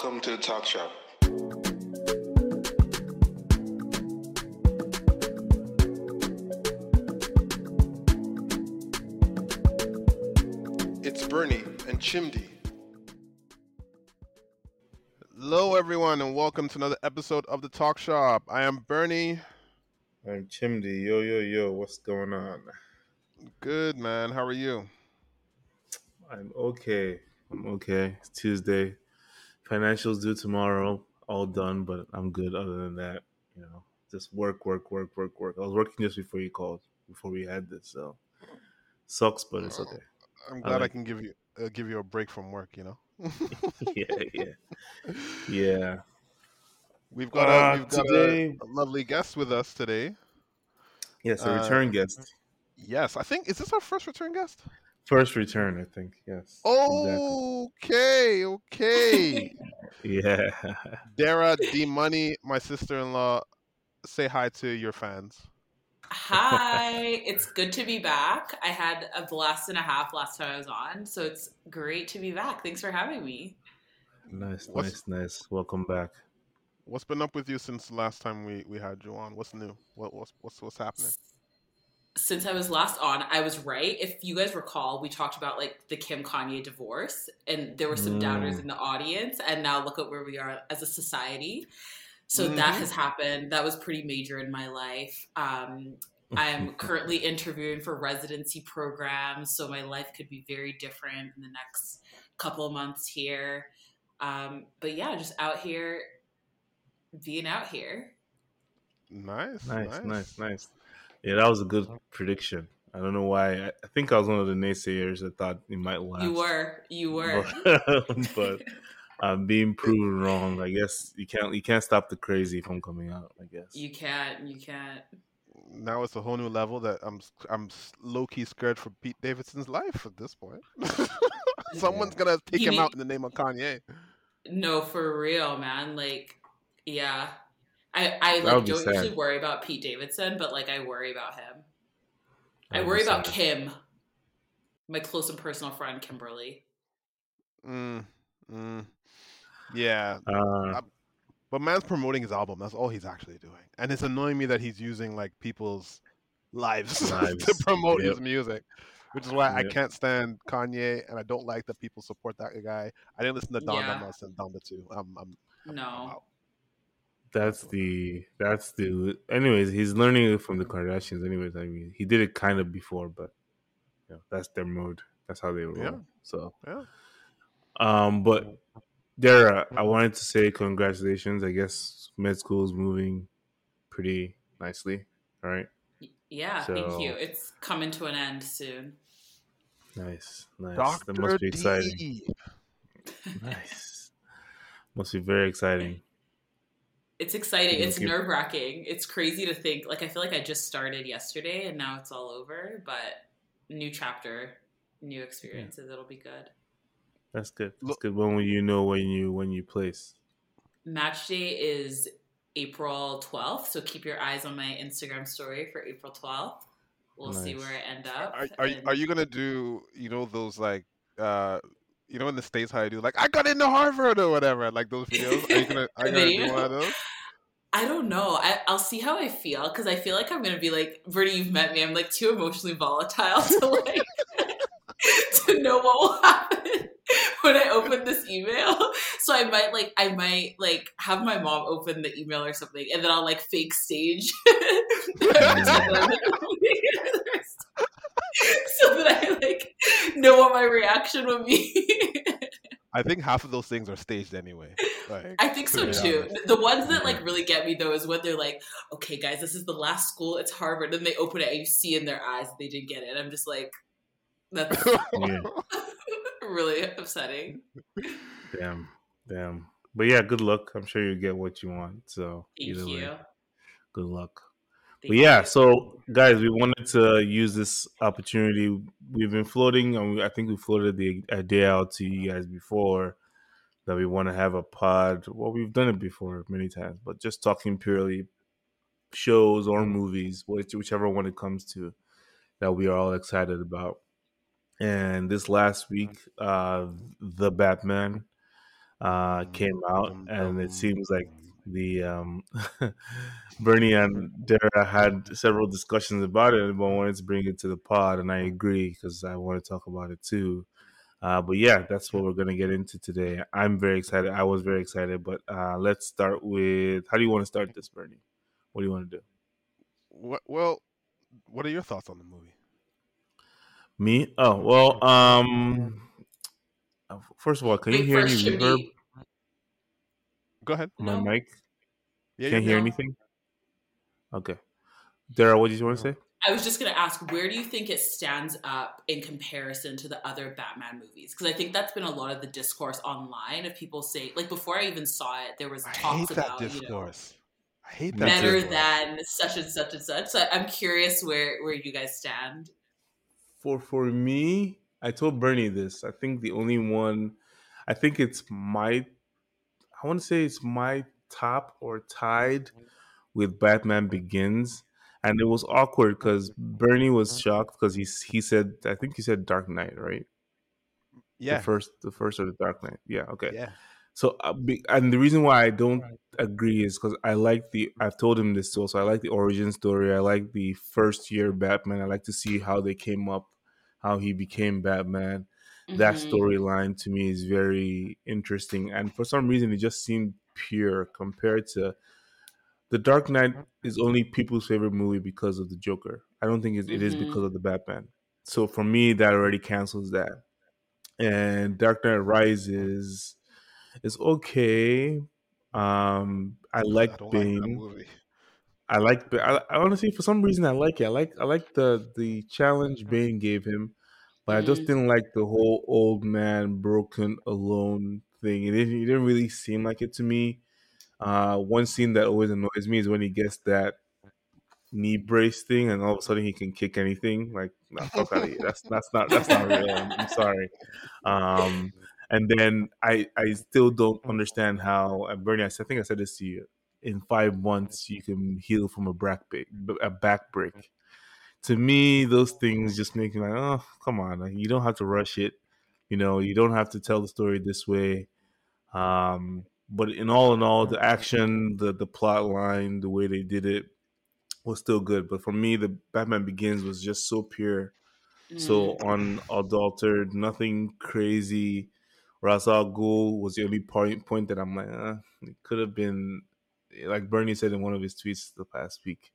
[0.00, 0.92] Welcome to the Talk Shop.
[11.02, 12.44] It's Bernie and Chimdi.
[15.36, 18.44] Hello, everyone, and welcome to another episode of the Talk Shop.
[18.48, 19.40] I am Bernie.
[20.24, 21.06] I'm Chimdi.
[21.06, 21.72] Yo, yo, yo.
[21.72, 22.60] What's going on?
[23.58, 24.30] Good, man.
[24.30, 24.88] How are you?
[26.30, 27.18] I'm okay.
[27.50, 28.16] I'm okay.
[28.20, 28.94] It's Tuesday.
[29.70, 31.02] Financials due tomorrow.
[31.26, 32.54] All done, but I'm good.
[32.54, 33.22] Other than that,
[33.54, 35.56] you know, just work, work, work, work, work.
[35.58, 38.16] I was working just before you called, before we had this, so
[39.06, 39.98] sucks, but it's okay.
[40.50, 42.70] I'm glad I, like- can give you uh, give you a break from work.
[42.78, 42.98] You know,
[43.94, 44.44] yeah, yeah,
[45.50, 45.96] yeah.
[47.12, 50.14] we've got Uh, a we've got today- a, a lovely guest with us today.
[51.24, 52.32] Yes, a Uh, return guest.
[52.76, 54.62] Yes, I think is this our first return guest?
[55.08, 56.12] First return, I think.
[56.26, 56.60] Yes.
[56.66, 59.54] Okay, okay.
[60.04, 60.50] Yeah.
[61.16, 63.40] Dera D Money, my sister-in-law.
[64.06, 65.48] Say hi to your fans.
[66.04, 68.56] Hi, it's good to be back.
[68.62, 72.06] I had a blast and a half last time I was on, so it's great
[72.08, 72.62] to be back.
[72.62, 73.56] Thanks for having me.
[74.30, 75.50] nice, What's- nice, nice.
[75.50, 76.10] Welcome back.
[76.84, 79.34] What's been up with you since the last time we, we had you on?
[79.36, 79.74] What's new?
[79.94, 81.10] What what's what's what's happening?
[82.18, 83.96] Since I was last on, I was right.
[84.00, 87.96] If you guys recall, we talked about like the Kim Kanye divorce, and there were
[87.96, 88.60] some doubters Mm.
[88.62, 91.66] in the audience, and now look at where we are as a society.
[92.26, 92.56] So Mhm.
[92.56, 93.52] that has happened.
[93.52, 95.26] That was pretty major in my life.
[95.36, 95.96] Um,
[96.36, 101.42] I am currently interviewing for residency programs, so my life could be very different in
[101.42, 102.00] the next
[102.36, 103.66] couple of months here.
[104.20, 106.02] Um, but yeah, just out here,
[107.24, 108.12] being out here.
[109.08, 110.68] Nice, Nice, nice, nice.
[111.22, 112.68] Yeah, that was a good prediction.
[112.94, 113.54] I don't know why.
[113.54, 116.24] I, I think I was one of the naysayers that thought it might last.
[116.24, 117.44] You were, you were.
[117.64, 117.84] but,
[118.34, 118.62] but
[119.20, 120.60] I'm uh, being proven wrong.
[120.62, 123.32] I guess you can't you can't stop the crazy from coming out.
[123.40, 123.74] I guess.
[123.74, 125.02] you can't, you can't.
[125.70, 127.20] Now it's a whole new level that I'm
[127.50, 127.68] I'm
[128.02, 130.62] low key scared for Pete Davidson's life at this point.
[131.74, 133.80] Someone's gonna take You him mean- out in the name of Kanye.
[134.50, 135.94] No, for real, man.
[135.94, 136.36] Like,
[136.86, 137.28] yeah.
[137.98, 141.64] I, I like don't usually worry about Pete Davidson, but like I worry about him.
[142.70, 143.34] I That would worry about sad.
[143.34, 143.70] Kim,
[144.88, 146.64] my close and personal friend Kimberly.
[147.66, 148.04] Mm,
[148.52, 148.86] mm.
[149.74, 150.80] Yeah, Uh,
[151.50, 152.58] but man's promoting his album.
[152.58, 156.00] That's all he's actually doing, and it's annoying me that he's using like people's
[156.52, 158.10] lives, to promote Yep.
[158.12, 158.62] his music.
[159.12, 162.50] Which is why I can't stand Kanye, and I don't like that people support that
[162.62, 162.92] guy.
[163.18, 163.74] I didn't listen to Donda.
[163.74, 163.92] Yeah.
[163.94, 164.86] I'm not listening to Donda two.
[164.90, 165.36] I'm, I'm,
[165.66, 165.82] I'm No.
[165.82, 166.22] out.
[167.32, 169.18] That's the that's the.
[169.30, 171.24] Anyways, he's learning it from the Kardashians.
[171.26, 173.32] Anyways, I mean, he did it kind of before, but
[174.08, 175.00] you know, that's their mode.
[175.26, 175.76] That's how they roll.
[175.84, 175.98] Yeah.
[176.22, 176.84] So, Yeah.
[177.80, 178.58] um, but
[179.18, 181.44] Dera, I wanted to say congratulations.
[181.44, 183.28] I guess med school is moving
[183.90, 185.04] pretty nicely.
[185.44, 185.66] All right.
[186.00, 187.12] Y- Yeah, thank you.
[187.12, 188.96] It's coming to an end soon.
[189.96, 190.76] Nice, nice.
[190.76, 191.94] Doctor that must be exciting.
[191.98, 192.26] D.
[193.42, 194.10] Nice.
[194.94, 196.02] Must be very exciting.
[197.18, 197.80] It's exciting.
[197.80, 198.84] It's nerve wracking.
[198.86, 199.86] It's crazy to think.
[199.86, 202.82] Like I feel like I just started yesterday and now it's all over.
[202.86, 203.26] But
[203.68, 204.50] new chapter,
[205.02, 205.90] new experiences.
[205.90, 206.50] It'll be good.
[207.34, 207.72] That's good.
[207.82, 208.14] That's good.
[208.14, 210.14] When will you know when you when you place?
[210.84, 212.08] Match day is
[212.56, 213.70] April twelfth.
[213.72, 216.64] So keep your eyes on my Instagram story for April twelfth.
[217.16, 218.32] We'll see where I end up.
[218.36, 220.84] Are, are, you- and- are you gonna do you know those like
[221.18, 221.58] uh
[222.08, 224.70] you know in the states how you do like I got into Harvard or whatever
[224.70, 225.50] like those videos?
[225.50, 226.94] Are you gonna are you gonna do one of those?
[227.72, 228.38] I don't know.
[228.40, 231.36] I, I'll see how I feel because I feel like I'm gonna be like, Bernie,
[231.36, 231.82] you've met me.
[231.82, 234.02] I'm like too emotionally volatile to like
[235.46, 236.88] to know what will happen
[237.42, 238.92] when I open this email.
[239.20, 242.86] So I might like I might like have my mom open the email or something,
[242.92, 244.32] and then I'll like fake stage
[248.80, 249.74] so that I like
[250.16, 251.86] know what my reaction would be.
[252.94, 254.74] I think half of those things are staged anyway.
[255.10, 256.26] Like, I think so to too.
[256.30, 256.46] honest.
[256.46, 258.60] The ones that like really get me though is when they're like,
[258.94, 260.38] "Okay, guys, this is the last school.
[260.38, 262.88] It's Harvard," and they open it and you see in their eyes that they didn't
[262.88, 263.16] get it.
[263.16, 263.70] I'm just like,
[264.52, 264.84] that's
[265.18, 265.40] Yeah.
[266.42, 267.60] really upsetting.
[268.58, 268.88] Damn,
[269.28, 269.66] damn.
[269.94, 270.70] But yeah, good luck.
[270.74, 272.02] I'm sure you get what you want.
[272.06, 272.96] So Thank either you.
[273.08, 273.16] way,
[273.94, 274.40] good luck.
[275.02, 278.68] But yeah, so guys, we wanted to use this opportunity.
[279.12, 283.16] We've been floating, and I think we floated the idea out to you guys before
[283.86, 285.24] that we want to have a pod.
[285.28, 288.26] Well, we've done it before many times, but just talking purely
[289.14, 291.94] shows or movies, which, whichever one it comes to,
[292.60, 294.00] that we are all excited about.
[294.80, 296.86] And this last week, uh,
[297.20, 298.24] the Batman
[299.00, 301.30] uh, came out, and it seems like
[301.72, 302.44] the um,
[303.60, 307.76] Bernie and Dera had several discussions about it, but wanted to bring it to the
[307.76, 310.66] pod, and I agree because I want to talk about it too.
[311.20, 313.42] Uh, but yeah, that's what we're gonna get into today.
[313.52, 314.30] I'm very excited.
[314.30, 317.74] I was very excited, but uh, let's start with how do you want to start
[317.74, 318.20] this, Bernie?
[318.72, 319.22] What do you want to do?
[320.10, 320.82] What, well,
[321.46, 322.54] what are your thoughts on the movie?
[323.98, 324.32] Me?
[324.38, 325.04] Oh well.
[325.04, 326.02] Um.
[327.10, 328.58] uh, First of all, can you hear for any Chimdi.
[328.58, 328.90] reverb
[330.68, 330.90] Go ahead.
[330.98, 331.22] my No.
[331.22, 331.48] mic?
[332.36, 332.82] Yeah, Can't you're hear No.
[332.82, 333.16] anything.
[334.34, 334.56] Okay,
[335.32, 336.16] Dera, what did you want to say?
[336.46, 340.08] I was just gonna ask, where do you think it stands up in comparison to
[340.08, 341.32] the other Batman movies?
[341.34, 344.48] Because I think that's been a lot of the discourse online of people saying, like
[344.50, 347.34] before I even saw it, there was I talks hate that about you know discourse.
[347.90, 348.74] I hate Me that better discourse.
[348.74, 350.26] than such and such and such.
[350.28, 352.70] So I'm curious where where you guys stand.
[353.60, 356.04] For for me, I told Bernie this.
[356.04, 357.32] I think the only one,
[357.88, 359.06] I think it's my,
[360.02, 362.82] I want to say it's my top or tied mm-hmm.
[363.34, 364.84] with Batman Begins,
[365.24, 366.76] and it was awkward because mm-hmm.
[366.76, 367.40] Bernie was mm-hmm.
[367.40, 370.26] shocked because he he said I think he said Dark Knight right
[371.38, 371.58] Yeah.
[371.58, 373.70] the first the first of the Dark Knight yeah okay Yeah.
[374.18, 374.52] So, uh,
[374.88, 376.02] and the reason why I don't
[376.40, 377.88] agree is because I like the.
[378.00, 378.88] I've told him this too.
[378.88, 380.12] So I like the origin story.
[380.12, 382.02] I like the first year Batman.
[382.02, 383.46] I like to see how they came up,
[384.02, 385.46] how he became Batman.
[385.94, 386.28] That Mhm.
[386.32, 391.66] storyline to me is very interesting, and for some reason, it just seemed pure compared
[391.68, 391.96] to
[392.90, 393.54] the Dark Knight.
[393.84, 396.24] Is only people's favorite movie because of the Joker.
[396.42, 397.16] I don't think it, it is Mhm.
[397.16, 398.08] because of the Batman.
[398.44, 400.44] So for me, that already cancels that.
[401.18, 403.36] And Dark Knight Rises
[404.02, 405.22] is okay.
[405.74, 407.82] Um, I like I don't like that Bane.
[407.82, 408.08] movie.
[408.88, 409.30] I like.
[409.30, 411.04] Ba- I, I honestly, for some reason, I like it.
[411.04, 411.38] I like.
[411.38, 413.94] I like the the challenge Bane gave him,
[414.48, 414.86] but I just Mhm.
[414.86, 418.64] didn't like the whole old man broken alone thing.
[418.64, 419.02] It didn't.
[419.02, 420.60] It didn't really seem like it to me.
[421.20, 423.96] Uh, one scene that always annoys me is when he gets that
[424.92, 427.52] knee brace thing, and all of a sudden he can kick anything.
[427.52, 428.58] Like, nah, fuck out of here.
[428.62, 429.94] That's that's not that's not real.
[429.94, 430.70] I'm, I'm sorry.
[431.24, 431.92] Um,
[432.30, 435.64] and then I I still don't understand how uh, Bernie.
[435.64, 436.68] I think I said this to you.
[437.02, 439.68] In five months, you can heal from a back break.
[440.02, 440.90] A back break.
[441.64, 444.40] To me, those things just make me like, oh, come on.
[444.40, 445.54] Like, you don't have to rush it.
[446.08, 448.28] You know, you don't have to tell the story this way.
[448.94, 453.42] Um, but in all in all, the action, the the plot line, the way they
[453.42, 453.86] did it
[454.64, 455.28] was still good.
[455.28, 457.94] But for me, the Batman Begins was just so pure,
[458.56, 459.40] so Mm.
[459.48, 461.90] unadulterated, nothing crazy.
[462.42, 465.94] Ra's al Ghul was the only point point that I'm like, uh, it could have
[465.94, 466.42] been
[467.04, 469.32] like Bernie said in one of his tweets the past week.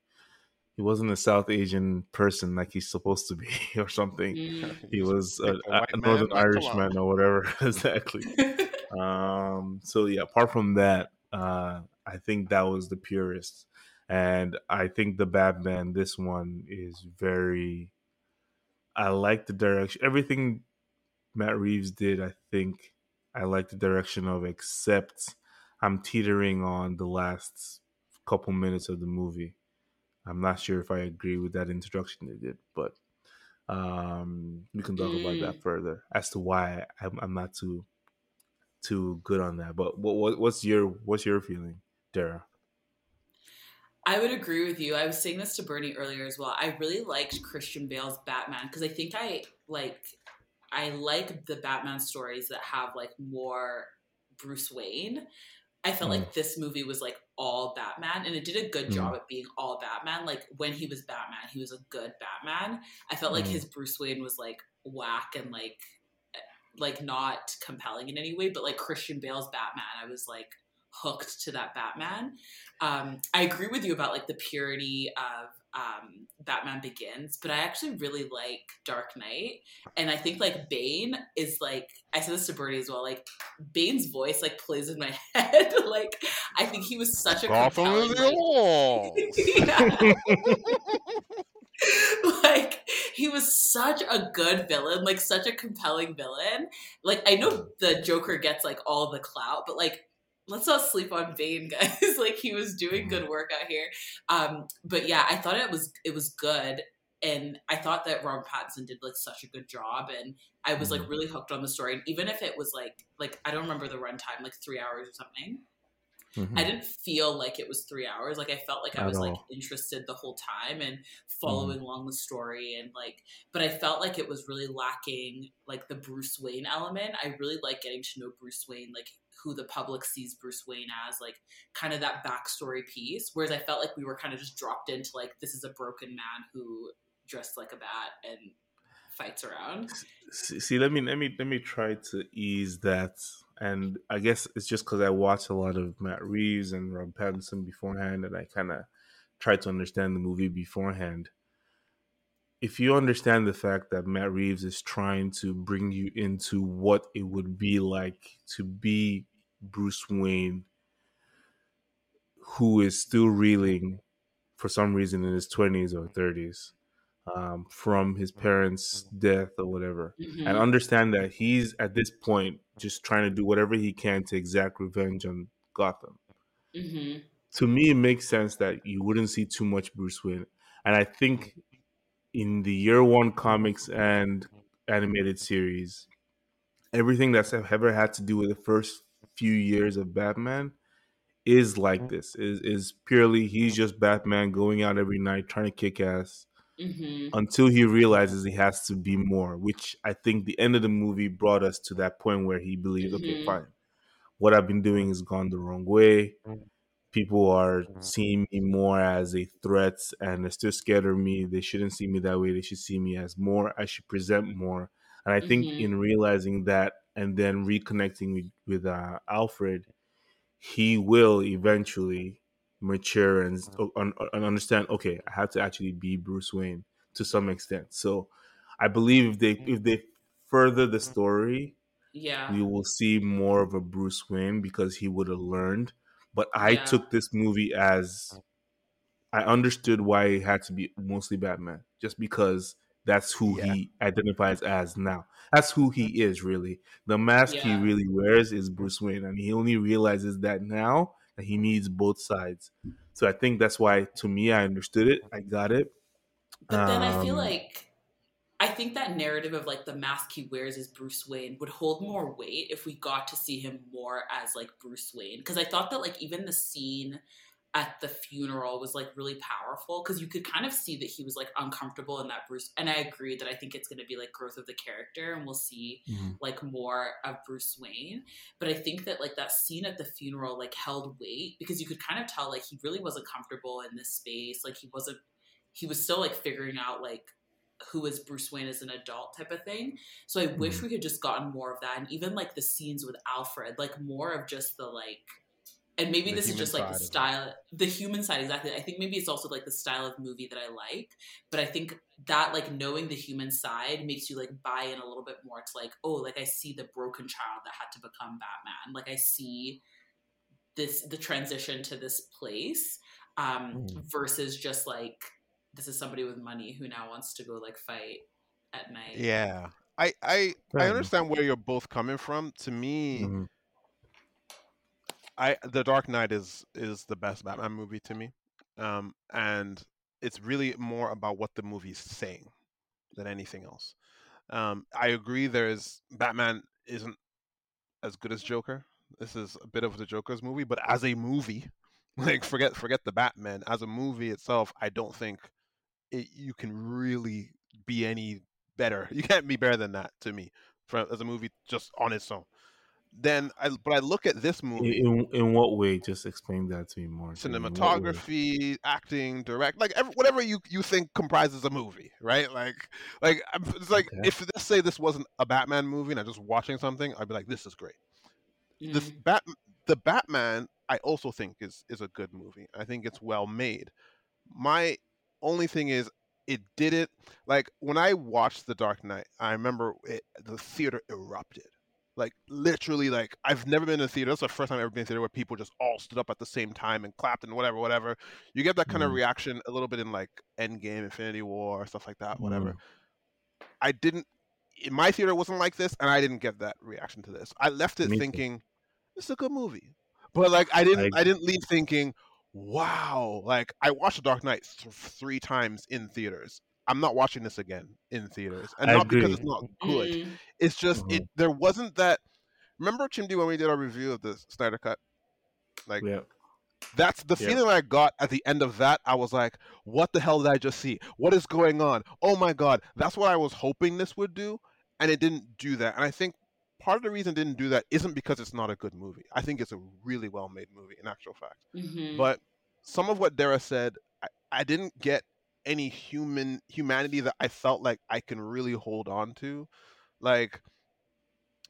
[0.76, 3.48] He wasn't a South Asian person like he's supposed to be,
[3.78, 4.36] or something.
[4.36, 4.76] Mm.
[4.92, 7.54] He was a, a a white man, Northern Irishman or whatever.
[7.62, 8.24] exactly.
[8.94, 13.66] Um, so yeah, apart from that, uh, I think that was the purest,
[14.08, 17.90] and I think the Batman, this one is very.
[18.96, 20.04] I like the direction.
[20.06, 20.62] Everything
[21.34, 22.94] Matt Reeves did, I think
[23.36, 25.36] I like the direction of, except
[25.82, 27.82] I'm teetering on the last
[28.26, 29.56] couple minutes of the movie.
[30.26, 32.94] I'm not sure if I agree with that introduction they did, but
[33.70, 37.86] um, we can talk about that further as to why I'm, I'm not too
[38.82, 39.76] too good on that.
[39.76, 41.82] But what, what what's your what's your feeling,
[42.12, 42.44] Dera?
[44.06, 44.96] I would agree with you.
[44.96, 46.54] I was saying this to Bernie earlier as well.
[46.58, 50.04] I really liked Christian Bale's Batman because I think I like
[50.72, 53.86] I like the Batman stories that have like more
[54.38, 55.26] Bruce Wayne.
[55.86, 56.20] I felt Mm.
[56.20, 58.94] like this movie was like all Batman and it did a good Mm.
[58.94, 60.26] job at being all Batman.
[60.26, 62.82] Like when he was Batman, he was a good Batman.
[63.10, 63.52] I felt like Mm.
[63.52, 65.80] his Bruce Wayne was like whack and like
[66.80, 70.50] like not compelling in any way, but like Christian Bale's Batman, I was like
[70.90, 72.38] hooked to that Batman.
[72.82, 77.58] Um, I agree with you about like the purity of um, Batman Begins, but I
[77.60, 79.60] actually really like Dark Knight,
[79.98, 83.04] and I think like Bane is like I said this to Bernie as well.
[83.04, 83.26] Like
[83.74, 85.74] Bane's voice like plays in my head.
[85.86, 86.24] like
[86.58, 88.14] I think he was such a compelling.
[88.14, 88.34] like-
[92.44, 92.80] like
[93.16, 96.68] he was such a good villain, like such a compelling villain.
[97.04, 100.06] Like I know the Joker gets like all the clout, but like
[100.48, 102.18] let's not sleep on Bane, guys.
[102.20, 103.86] like he was doing good work out here.
[104.30, 106.82] Um, but yeah, I thought it was it was good.
[107.22, 110.36] And I thought that Robert Pattinson did like such a good job, and
[110.66, 111.94] I was like really hooked on the story.
[111.94, 115.08] And even if it was like like I don't remember the runtime, like three hours
[115.08, 115.60] or something,
[116.36, 116.60] Mhm.
[116.60, 118.38] I didn't feel like it was three hours.
[118.38, 120.98] Like I felt like I At was like interested the whole time and
[121.28, 123.22] following along the story and like
[123.52, 127.12] but I felt like it was really lacking like the Bruce Wayne element.
[127.24, 129.10] I really like getting to know Bruce Wayne, like
[129.44, 131.36] who the public sees Bruce Wayne as, like
[131.74, 133.32] kind of that backstory piece.
[133.34, 135.70] Whereas I felt like we were kind of just dropped into like this is a
[135.70, 136.92] broken man who
[137.28, 138.52] dressed like a bat and
[139.18, 139.90] fights around.
[140.32, 143.16] see, see, let me let me let me try to ease that
[143.60, 147.14] and i guess it's just because i watched a lot of matt reeves and rob
[147.14, 148.82] pattinson beforehand and i kind of
[149.40, 151.30] tried to understand the movie beforehand
[152.62, 157.06] if you understand the fact that matt reeves is trying to bring you into what
[157.14, 159.26] it would be like to be
[159.64, 160.66] bruce wayne
[162.58, 164.00] who is still reeling
[164.56, 166.74] for some reason in his 20s or 30s
[167.36, 170.46] um, from his parents' death or whatever, Mhm.
[170.46, 174.36] and understand that he's at this point just trying to do whatever he can to
[174.38, 176.20] exact revenge on Gotham.
[176.74, 177.24] Mhm.
[177.56, 180.46] To me, it makes sense that you wouldn't see too much Bruce Wayne,
[180.86, 181.60] and I think
[182.34, 184.48] in the year one comics and
[184.88, 186.08] animated series,
[186.94, 189.04] everything that's ever had to do with the first
[189.44, 190.72] few years of Batman
[191.46, 192.36] is like this.
[192.36, 196.48] Is is purely he's just Batman going out every night trying to kick ass
[196.78, 197.24] Mhm.
[197.34, 200.90] until he realizes he has to be more, which I think the end of the
[200.90, 203.44] movie brought us to that point where he believes, okay, Mhm.
[203.46, 203.68] fine,
[204.40, 206.36] what I've been doing has gone the wrong way.
[207.12, 211.46] People are seeing me more as a threat and they're still scared of me.
[211.46, 212.54] They shouldn't see me that way.
[212.54, 213.74] They should see me as more.
[213.80, 214.92] I should present more.
[215.26, 215.80] And I think Mhm.
[215.80, 219.86] in realizing that and then reconnecting with, with uh, Alfred,
[220.60, 222.42] he will eventually
[222.82, 223.60] mature and,
[223.96, 224.28] and mm.
[224.34, 224.88] and understand.
[224.90, 226.84] Okay, I have to actually be Bruce Wayne
[227.16, 227.88] to some extent.
[227.94, 228.28] So,
[228.80, 229.70] I believe if they mm.
[229.70, 230.04] if they
[230.50, 231.02] further the mm.
[231.12, 231.76] story,
[232.14, 232.52] Yeah.
[232.52, 235.94] we will see more of a Bruce Wayne because he would have learned.
[236.34, 236.84] But I Yeah.
[236.86, 238.34] took this movie as
[239.32, 243.74] I understood why it had to be mostly Batman, just because that's who Yeah.
[243.74, 245.26] he identifies as now.
[245.52, 246.80] That's who he is really.
[247.06, 251.46] The mask he really wears is Bruce Wayne, and he only realizes that now that
[251.46, 252.72] he needs both sides.
[253.14, 255.22] So I think that's why, to me, I understood it.
[255.32, 255.94] I got it.
[256.70, 257.88] But then I feel Um, like
[258.60, 262.02] I think that narrative of like the mask he wears is Bruce Wayne would hold
[262.02, 265.40] more weight if we got to see him more as like Bruce Wayne.
[265.40, 267.20] Because I thought that like even the scene
[267.76, 271.24] at the funeral was like really powerful because you could kind of see that he
[271.24, 272.72] was like uncomfortable in that Bruce.
[272.78, 275.34] And I agree that I think it's going to be like growth of the character
[275.34, 276.38] and we'll see Mhm.
[276.40, 278.26] like more of Bruce Wayne.
[278.60, 281.88] But I think that like that scene at the funeral like held weight because you
[281.88, 284.64] could kind of tell like he really wasn't comfortable in this space.
[284.64, 285.18] Like he wasn't
[285.72, 287.24] he was still like figuring out like
[287.92, 289.98] who is Bruce Wayne as an adult type of thing.
[290.28, 290.84] So I wish Mhm.
[290.84, 294.00] we could just gotten more of that and even like the scenes with Alfred, like
[294.00, 295.28] more of just the like
[295.98, 297.14] and maybe The this is just like the side of it.
[297.16, 298.74] style the human side exactly.
[298.74, 301.12] I think maybe it's also like the style of movie that I like,
[301.52, 305.06] but I think that like knowing the human side makes you like buy in a
[305.06, 308.00] little bit more to like oh like I see the broken child that had to
[308.00, 308.94] become Batman.
[308.94, 309.84] Like I see
[310.76, 313.00] this the transition to this place
[313.38, 314.04] um Mm.
[314.12, 315.24] versus just like
[315.74, 318.20] this is somebody with money who now wants to go like fight
[318.74, 319.26] at night.
[319.26, 319.70] Yeah.
[319.98, 322.52] I I Fair I understand where you're both coming from.
[322.60, 323.48] To me, Mhm.
[325.38, 328.32] I The Dark Knight is is the best Batman movie to me.
[328.78, 329.82] Um and
[330.22, 332.48] it's really more about what the movie's saying
[333.16, 333.96] than anything else.
[334.50, 337.18] Um I agree there's Batman isn't
[338.04, 338.86] as good as Joker.
[339.20, 341.68] This is a bit of the Joker's movie, but as a movie,
[342.18, 345.40] like forget forget the Batman, as a movie itself, I don't think
[346.12, 347.52] it, you can really
[347.86, 348.42] be any
[348.78, 349.08] better.
[349.14, 350.52] You can't be better than that to me
[350.88, 352.46] for as a movie just on its own.
[353.18, 356.00] Then I but I look at this movie In, in what way?
[356.00, 357.40] Just explain that to me more.
[357.46, 358.22] In what way?
[358.22, 362.52] cinematography, acting, direct, like ev whatever you you think comprises a movie, right?
[362.52, 362.88] Like,
[363.22, 363.42] like
[363.76, 364.24] it's like Okay.
[364.24, 367.34] if let's say this wasn't a Batman movie and I'm just watching something, I'd be
[367.34, 367.96] like, this is great.
[368.92, 369.24] This Mm.
[369.24, 369.44] Bat,
[369.88, 372.68] the Batman, I also think is is a good movie.
[372.76, 373.90] I think it's well made.
[374.50, 374.98] My
[375.42, 376.10] only thing is
[376.48, 377.10] it did it
[377.48, 379.28] like when I watched The Dark Knight.
[379.40, 381.68] I remember it, the theater erupted.
[382.16, 384.32] Like literally, like I've never been in a theater.
[384.32, 386.20] That's the first time I've ever been in a theater where people just all stood
[386.20, 388.16] up at the same time and clapped and whatever, whatever.
[388.54, 389.14] You get that kind of Mhm.
[389.14, 390.30] reaction a little bit in like
[390.60, 392.76] Endgame, Infinity War, stuff like that, whatever.
[392.76, 392.80] Mhm.
[393.82, 394.28] I didn't.
[394.82, 397.54] In my theater, wasn't like this, and I didn't get that reaction to this.
[397.60, 398.22] I left it Me too.
[398.22, 398.62] thinking,
[399.18, 399.96] "It's a good movie,"
[400.34, 401.10] but like I didn't.
[401.14, 401.26] I, agree.
[401.26, 402.16] didn't leave thinking,
[402.54, 406.62] "Wow!" Like I watched The Dark Knight th- three times in theaters.
[406.88, 410.10] I'm not watching this again in theaters, and I not because it's not good.
[410.14, 410.28] Mm.
[410.60, 411.14] It's just Mhm.
[411.22, 411.30] it.
[411.36, 412.20] There wasn't that.
[412.80, 415.00] Remember Chimdi when we did our review of the Snyder Cut?
[415.88, 416.22] Like Yeah.
[416.96, 417.48] that's the Yeah.
[417.48, 419.00] feeling I got at the end of that.
[419.06, 421.00] I was like, what the hell did I just see?
[421.18, 422.04] What is going on?
[422.22, 422.82] Oh my god.
[422.96, 424.60] That's what I was hoping this would do,
[425.00, 425.96] and it didn't do that.
[425.96, 426.36] And I think
[426.80, 429.24] part of the reason it didn't do that isn't because it's not a good movie.
[429.32, 431.56] I think it's a really well made movie in actual fact.
[431.74, 432.18] Mhm.
[432.18, 432.42] But
[432.82, 435.24] some of what Dera said, I, I didn't get
[435.66, 439.68] any human humanity that I felt like I can really hold on to.
[440.22, 440.62] Like,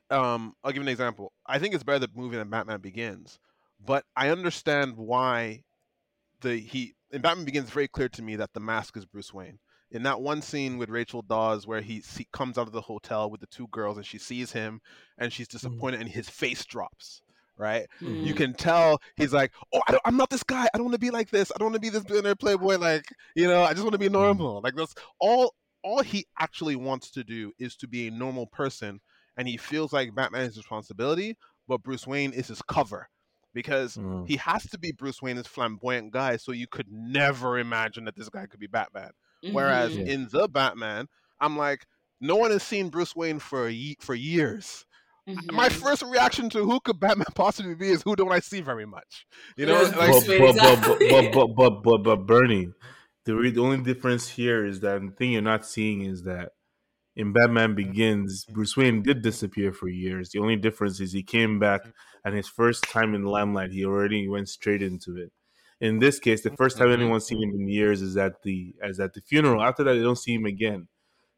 [0.10, 1.34] um, I'll give an example.
[1.46, 3.40] I think it's better the movie than Batman Begins,
[3.84, 5.64] but I understand why
[6.42, 7.66] the he in Batman Begins.
[7.66, 9.60] It's very clear to me that the mask is Bruce Wayne.
[9.90, 13.42] In that one scene with Rachel Dawes, where he comes out of the hotel with
[13.42, 14.82] the two girls and she sees him
[15.18, 17.23] and she's disappointed and his face drops,
[17.58, 17.88] right?
[18.02, 18.38] you Mhm.
[18.38, 20.66] can tell he's like, oh, I don't, I'm not this guy.
[20.74, 21.52] I don't want to be like this.
[21.54, 22.78] I don't want to be this billionaire playboy.
[22.78, 23.06] Like,
[23.36, 24.62] you know, I just want to be normal.
[24.64, 25.54] Like that's all.
[25.86, 29.02] All he actually wants to do is to be a normal person,
[29.36, 31.36] and he feels like Batman is his responsibility,
[31.68, 33.10] but Bruce Wayne is his cover,
[33.54, 34.26] because Mm.
[34.26, 36.38] he has to be Bruce Wayne, this flamboyant guy.
[36.38, 39.12] So you could never imagine that this guy could be Batman.
[39.52, 40.08] Whereas Mhm.
[40.08, 40.14] Yeah.
[40.14, 41.10] in the Batman,
[41.42, 41.86] I'm like,
[42.22, 44.86] no one has seen Bruce Wayne for ye- for years
[45.28, 45.72] my Mhm.
[45.72, 49.26] first reaction to who could Batman possibly be is who don't I see very much.
[49.58, 52.70] You know, It like but, Wayne, but, but, but, but, but, but, but Bernie,
[53.26, 56.50] the, re- the only difference here is that the thing you're not seeing is that
[57.16, 60.32] in Batman Begins, Bruce Wayne did disappear for years.
[60.32, 61.82] The only difference is he came back,
[62.26, 65.32] and his first time in the limelight, he already went straight into it.
[65.80, 66.94] In this case, the first time Mhm.
[66.94, 69.62] anyone's seen him in years is at the as at the funeral.
[69.62, 70.88] After that, they don't see him again.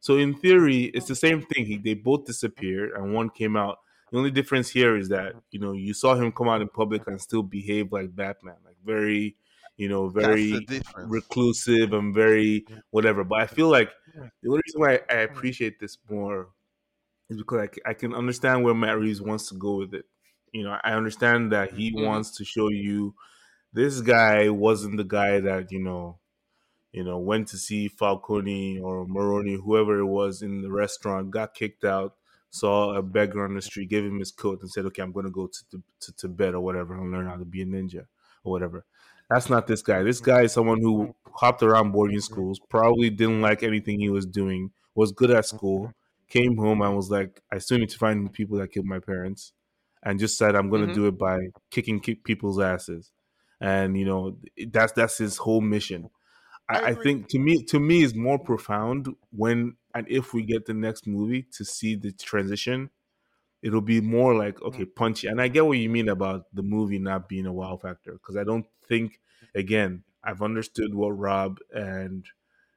[0.06, 1.66] So in theory, it's the same thing.
[1.66, 3.80] He, they both disappeared, and one came out.
[4.12, 7.08] The only difference here is that you know you saw him come out in public
[7.08, 9.36] and still behave like Batman, like very,
[9.78, 10.70] you know, very
[11.02, 13.24] reclusive and very whatever.
[13.24, 13.92] But I feel like
[14.44, 16.50] the only reason why I appreciate this more
[17.30, 20.06] is because I can understand where Matt Reeves wants to go with it.
[20.54, 22.04] You know, I understand that he Mhm.
[22.04, 23.16] wants to show you
[23.74, 26.20] this guy wasn't the guy that you know,
[26.96, 31.54] you know, went to see Falcone or Maroni, whoever it was in the restaurant, got
[31.54, 32.12] kicked out,
[32.50, 35.26] saw a beggar on the street, gave him his coat, and said, "Okay, I'm going
[35.26, 38.08] to go to, to to Tibet or whatever and learn how to be a ninja
[38.44, 38.86] or whatever."
[39.30, 40.04] That's not this guy.
[40.04, 44.26] This guy is someone who hopped around boarding schools, probably didn't like anything he was
[44.26, 45.94] doing, was good at school,
[46.28, 49.00] came home and was like, I still need to find the people that killed my
[49.00, 49.54] parents,
[50.04, 50.94] and just said, I'm going to Mhm.
[50.94, 51.40] do it by
[51.72, 53.12] kicking kick people's asses.
[53.60, 56.10] And you know that's that's his whole mission.
[56.70, 60.66] I I, think to me to me is more profound when and if we get
[60.66, 62.90] the next movie to see the transition,
[63.62, 65.28] it'll be more like okay punchy.
[65.28, 68.36] And I get what you mean about the movie not being a wow factor because
[68.38, 69.20] I don't think
[69.54, 72.26] again I've understood what Rob and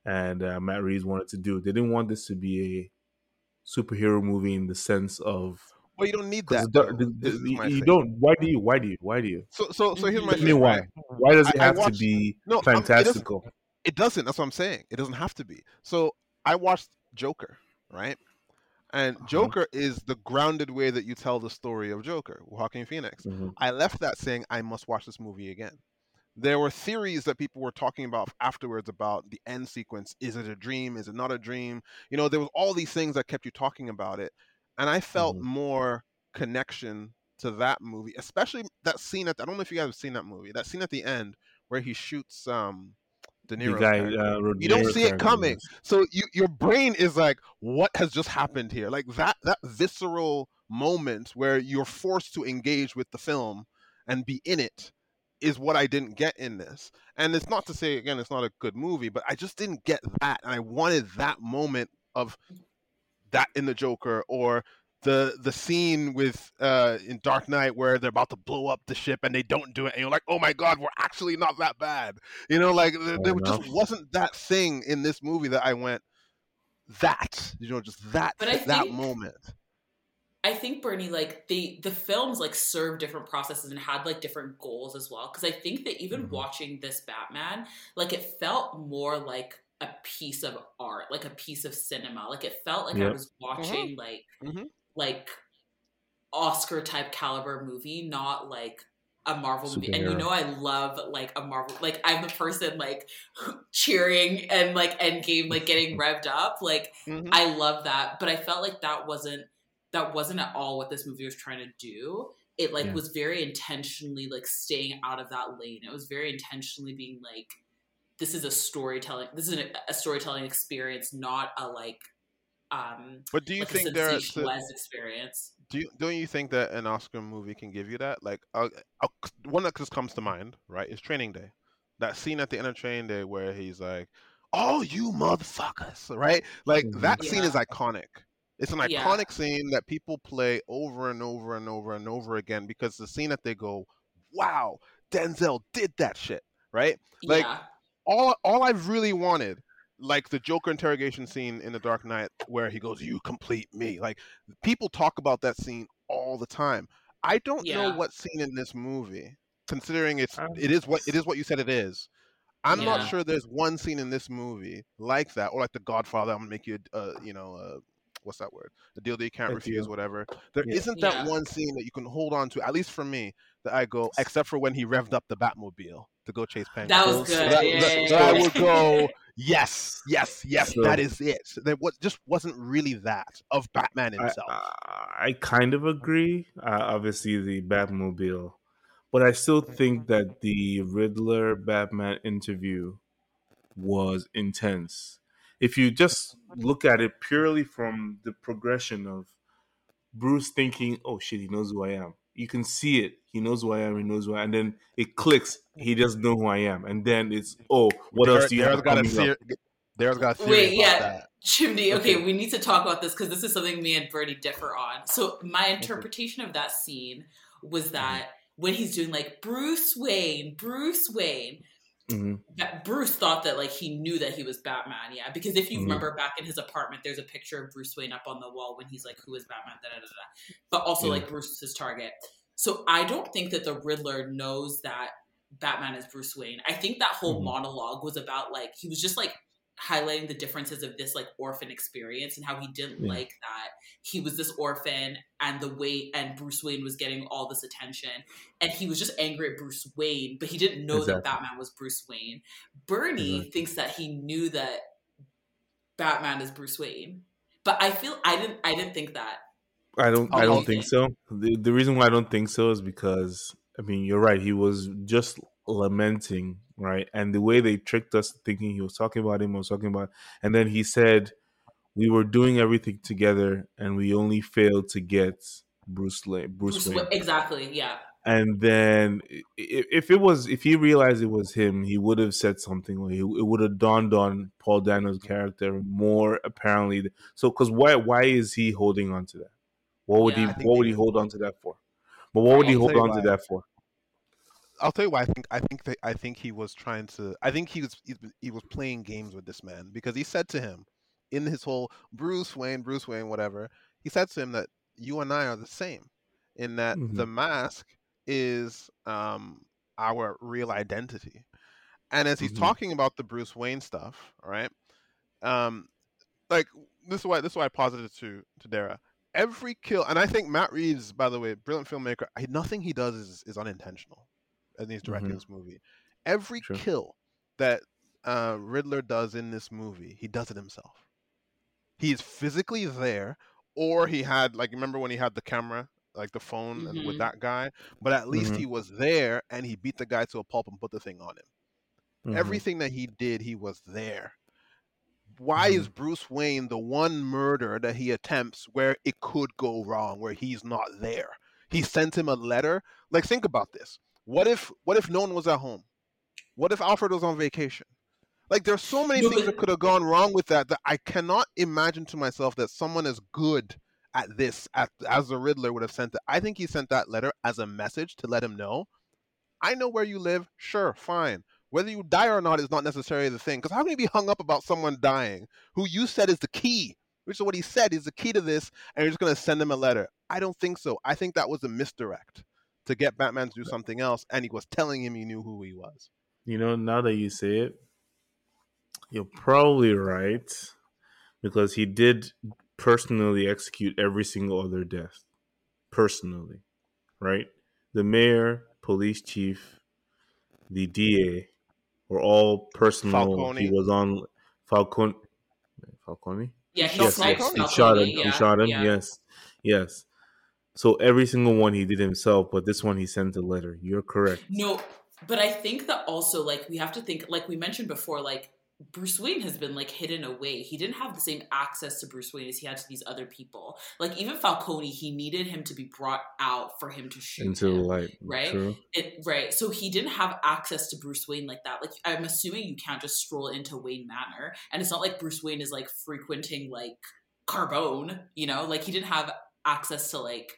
[0.05, 1.61] and uh, Matt Reeves wanted to do.
[1.61, 2.91] They didn't want this to be a
[3.67, 5.61] superhero movie in the sense of
[5.99, 6.73] Well, you don't need that.
[7.21, 7.85] This is my you thing.
[7.87, 8.17] don't.
[8.21, 8.61] Why do you?
[8.61, 8.97] Why do you?
[9.01, 9.45] Why do you?
[9.51, 10.45] So, so, so here's my thing.
[10.45, 10.83] me why.
[11.19, 13.45] Why does it have watched- to be No, fantastical?
[13.89, 14.27] It doesn't.
[14.27, 14.85] That's what I'm saying.
[14.91, 15.63] It doesn't have to be.
[15.83, 17.59] So I watched Joker,
[17.91, 18.19] right?
[18.93, 19.27] And Uh-huh.
[19.29, 23.27] Joker is the grounded way that you tell the story of Joker, Joaquin Phoenix.
[23.27, 23.55] Mhm.
[23.59, 25.79] I left that saying I must watch this movie again.
[26.37, 30.17] There were theories that people were talking about afterwards about the end sequence.
[30.21, 30.97] Is it a dream?
[30.97, 31.83] Is it not a dream?
[32.11, 34.33] You know, there was all these things that kept you talking about it,
[34.79, 35.43] and I felt Mhm.
[35.43, 39.41] more connection to that movie, especially that scene at.
[39.41, 40.53] I don't know if you guys have seen that movie.
[40.53, 41.37] That scene at the end
[41.69, 42.95] where he shoots um,
[43.49, 45.59] De The Niro's guy, uh, you don't see it coming.
[45.83, 48.91] so you your brain is like what has just happened here?
[48.91, 53.65] Like that that visceral moment where you're forced to engage with the film
[54.07, 54.93] and be in it
[55.41, 56.91] is what i didn't get in this.
[57.17, 59.85] And it's not to say again it's not a good movie but i just didn't
[59.85, 60.41] get that.
[60.45, 62.37] And i wanted that moment of
[63.31, 64.65] that in the joker or
[65.03, 68.95] the the scene with uh in Dark Knight where they're about to blow up the
[68.95, 71.57] ship and they don't do it and you're like oh my god we're actually not
[71.59, 72.19] that bad
[72.51, 76.03] you know like there, there just wasn't that thing in this movie that I went
[77.01, 79.37] that you know just that But I that think- moment
[80.45, 84.57] I think Bernie, like the the films, like served different processes and had like different
[84.61, 85.29] goals as well.
[85.33, 86.31] Because I think that even Mhm.
[86.31, 91.65] watching this Batman, like it felt more like a piece of art, like a piece
[91.65, 92.29] of cinema.
[92.29, 94.69] Like it felt like I was watching like Mhm.
[94.99, 95.31] Like
[96.33, 98.83] Oscar type caliber movie, not like
[99.25, 99.93] a Marvel movie.
[99.93, 103.09] And you know I love like a Marvel like I'm the person like
[103.73, 106.59] cheering and like Endgame like getting revved up.
[106.61, 107.29] Like Mhm.
[107.33, 109.43] I love that, but I felt like that wasn't
[109.93, 112.31] that wasn't at all what this movie was trying to do.
[112.59, 112.93] It like Yeah.
[112.93, 115.81] was very intentionally like staying out of that lane.
[115.87, 117.47] It was very intentionally being like,
[118.19, 119.29] this is a storytelling.
[119.35, 122.01] This is a, a storytelling experience, not a like,
[122.71, 125.53] um, but do you like think there is to, sensationalized experience.
[125.71, 128.23] do you don't you think that an Oscar movie can give you that?
[128.23, 128.69] Like, uh,
[129.03, 129.09] uh,
[129.45, 131.51] one that just comes to mind, right, is Training Day.
[131.99, 134.09] That scene at the end of Training Day where he's like,
[134.53, 136.45] "Oh, you motherfuckers!" Right?
[136.67, 137.01] Like Mhm.
[137.01, 138.07] that scene is iconic.
[138.59, 139.05] It's an Yeah.
[139.05, 143.07] iconic scene that people play over and over and over and over again because the
[143.07, 143.87] scene that they go,
[144.33, 144.79] "Wow,
[145.11, 146.99] Denzel did that shit," right?
[147.25, 147.59] Like, yeah.
[148.07, 149.59] all all I've really wanted,
[150.01, 154.01] like the Joker interrogation scene in The Dark Knight, where he goes, "You complete me."
[154.01, 154.19] Like
[154.63, 156.89] people talk about that scene all the time.
[157.23, 157.89] I don't know Yeah.
[157.89, 159.37] what scene in this movie,
[159.69, 162.09] considering it's Um, it is what it is what you said it is.
[162.65, 166.33] I'm not sure there's one scene in this movie like that, or like The Godfather.
[166.33, 167.79] I'm gonna make you, uh, you know, uh,
[168.29, 168.71] what's that word?
[168.97, 169.91] A deal that you can't A refuse, deal.
[169.91, 170.25] whatever.
[170.55, 170.81] There Yeah.
[170.87, 171.27] not that Yeah.
[171.29, 174.11] one scene that you can hold on to, at least for me, that I go,
[174.19, 176.89] except for when he revved up the Batmobile to go chase Penguin.
[176.89, 177.37] That was good.
[177.39, 181.21] so that, yeah, that- yeah, that I would go, yes, yes, yes, So- that is
[181.21, 181.49] it.
[181.57, 184.47] There was just wasn't really that of Batman I, himself.
[184.51, 186.47] I, I kind of agree.
[186.63, 188.53] Uh, obviously, the Batmobile,
[189.11, 192.99] but I still think that the Riddler Batman interview
[193.75, 195.19] was intense.
[195.61, 199.27] If you just look at it purely from the progression of
[200.15, 203.15] Bruce thinking, "Oh shit, he knows who I am." You can see it.
[203.33, 203.97] He knows who I am.
[203.97, 204.45] He knows who I am.
[204.45, 205.59] And then it clicks.
[205.75, 206.85] He doesn't know who I am.
[206.85, 209.31] And then it's, "Oh, what else do you Daryl's have got a coming theory.
[209.31, 209.39] up?"
[209.99, 210.99] Daryl's got a theory Wait, about yeah.
[210.99, 211.29] that.
[211.45, 212.25] Chimdi, okay, Okay.
[212.25, 215.07] we need to talk about this because this is something me and Bernie differ on.
[215.07, 217.27] So my interpretation of that scene
[217.63, 217.93] was mm-hmm.
[217.95, 221.63] that when he's doing like Bruce Wayne, Bruce Wayne,
[222.11, 222.43] Mhm.
[222.57, 225.31] that Bruce thought that like he knew that he was Batman, yeah.
[225.31, 225.83] Because if you Mhm.
[225.83, 228.77] remember back in his apartment, there's a picture of Bruce Wayne up on the wall
[228.77, 230.55] when he's like, "Who is Batman?" Da, da, da, da.
[230.71, 231.09] But also Yeah.
[231.09, 232.13] like Bruce is his target.
[232.57, 235.11] So I don't think that the Riddler knows that
[235.53, 236.61] Batman is Bruce Wayne.
[236.67, 237.43] I think that whole Mhm.
[237.43, 239.35] monologue was about like he was just like
[239.83, 243.13] highlighting the differences of this like orphan experience and how he didn't Yeah.
[243.13, 243.69] like that
[244.03, 248.11] he was this orphan and the way and Bruce Wayne was getting all this attention
[248.61, 251.71] and he was just angry at Bruce Wayne but he didn't know that Batman was
[251.71, 252.43] Bruce Wayne.
[252.87, 253.51] Bernie Exactly.
[253.51, 254.81] thinks that he knew that
[255.97, 257.23] Batman is Bruce Wayne.
[257.65, 259.37] But I feel I didn't I didn't think that.
[259.99, 260.33] I don't.
[260.33, 261.09] I oh, don't think so.
[261.31, 264.41] The, the reason why I don't think so is because I mean you're right.
[264.41, 267.09] He was just lamenting, right?
[267.15, 270.11] And the way they tricked us thinking he was talking about him, was talking about,
[270.43, 271.33] and then he said
[271.95, 275.45] we were doing everything together, and we only failed to get
[275.87, 276.97] Bruce Lane, Bruce, Bruce Wayne.
[276.97, 277.99] Wayne exactly, yeah.
[278.25, 282.19] And then i- i- if it was, if he realized it was him, he would
[282.19, 282.99] have said something.
[282.99, 287.11] Or he, it would have dawned on Paul Dano's character more apparently.
[287.35, 287.95] So, because why?
[287.97, 289.51] Why is he holding on to that?
[290.07, 290.55] What would Yeah.
[290.59, 290.65] He?
[290.67, 291.77] What would he hold on to that for?
[292.35, 293.65] But what would he hold on to that for?
[294.81, 295.23] I'll tell you why.
[295.23, 297.37] I think I think that I think he was trying to.
[297.43, 297.97] I think he was
[298.41, 300.85] he, was playing games with this man because he said to him
[301.31, 303.69] in his whole Bruce Wayne, Bruce Wayne, whatever.
[304.01, 306.11] He said to him that you and I are the same,
[306.57, 307.09] in that Mhm.
[307.11, 307.87] the mask
[308.27, 309.63] is um
[309.99, 311.45] our real identity.
[312.11, 312.53] And as he's Mhm.
[312.53, 314.71] talking about the Bruce Wayne stuff, right?
[315.43, 315.89] Um,
[316.51, 316.69] like
[317.07, 319.01] this is why this is why I posited to to Dera.
[319.35, 322.27] Every kill, and I think Matt Reeves, by the way, brilliant filmmaker.
[322.37, 324.28] I, nothing he does is is unintentional,
[324.79, 325.37] and he's directing Mhm.
[325.37, 325.81] this movie.
[326.27, 326.77] Every Sure.
[326.79, 327.17] kill
[327.59, 327.83] that
[328.25, 331.05] uh, Riddler does in this movie, he does it himself.
[331.99, 333.37] He's physically there,
[333.75, 337.17] or he had like remember when he had the camera, like the phone, and with
[337.17, 337.19] Mhm.
[337.19, 337.71] that guy.
[338.01, 338.57] But at least Mhm.
[338.57, 341.21] he was there, and he beat the guy to a pulp and put the thing
[341.21, 341.45] on him
[342.25, 342.37] Mhm.
[342.37, 344.35] everything that he did, he was there.
[345.39, 345.79] Why Mm-hmm.
[345.79, 350.33] is Bruce Wayne the one murder that he attempts where it could go wrong, where
[350.33, 351.31] he's not there?
[351.71, 352.83] He sent him a letter.
[353.11, 353.99] Like, think about this.
[354.29, 355.85] What if what if no one was at home?
[356.55, 357.87] What if Alfred was on vacation?
[358.51, 360.81] Like, there's so many No, things but- that could have gone wrong with that that
[360.85, 363.77] I cannot imagine to myself that someone as good
[364.13, 366.21] at this at, as the Riddler would have sent it.
[366.29, 368.85] I think he sent that letter as a message to let him know,
[369.63, 370.51] I know where you live.
[370.59, 371.43] Sure, fine.
[371.71, 373.61] Whether you die or not is not necessarily the thing.
[373.61, 376.49] Because how can you be hung up about someone dying who you said is the
[376.49, 376.99] key?
[377.25, 379.41] Which is what he said is the key to this, and you're just going to
[379.41, 380.07] send him a letter.
[380.29, 380.99] I don't think so.
[381.03, 382.45] I think that was a misdirect
[382.89, 385.63] to get Batman to do something else, and he was telling him he knew who
[385.63, 386.11] he was.
[386.45, 387.75] You know, now that you say it,
[389.11, 390.51] you're probably right
[391.43, 392.33] because he did
[392.79, 395.25] personally execute every single other death.
[395.91, 396.63] Personally,
[397.21, 397.47] right?
[397.93, 399.79] The mayor, police chief,
[400.71, 401.49] the DA
[402.09, 403.53] were all personal.
[403.53, 404.23] He was on
[404.65, 405.15] Falcone.
[406.05, 406.53] Falcone?
[406.75, 407.53] Yeah, he yes, sniped yes.
[407.53, 408.09] He shot him.
[408.09, 408.69] yeah, he shot him.
[408.69, 408.83] yeah.
[408.83, 409.19] Yes,
[409.63, 410.05] yes.
[410.79, 413.81] So every single one he did himself, but this one he sent a letter.
[413.83, 414.45] You're correct.
[414.49, 414.81] No,
[415.27, 418.51] but I think that also like we have to think like we mentioned before like
[418.93, 420.63] Bruce Wayne has been like hidden away.
[420.63, 423.27] He didn't have the same access to Bruce Wayne as he had to these other
[423.27, 423.77] people.
[423.99, 427.65] Like even Falcone, he needed him to be brought out for him to shoot into
[427.65, 428.77] the light, right?
[428.93, 429.53] It, right.
[429.53, 431.81] So he didn't have access to Bruce Wayne like that.
[431.81, 435.43] Like I'm assuming you can't just stroll into Wayne Manor, and it's not like Bruce
[435.43, 436.99] Wayne is like frequenting like
[437.49, 438.21] Carbone.
[438.37, 439.33] You know, like he didn't have
[439.67, 440.53] access to like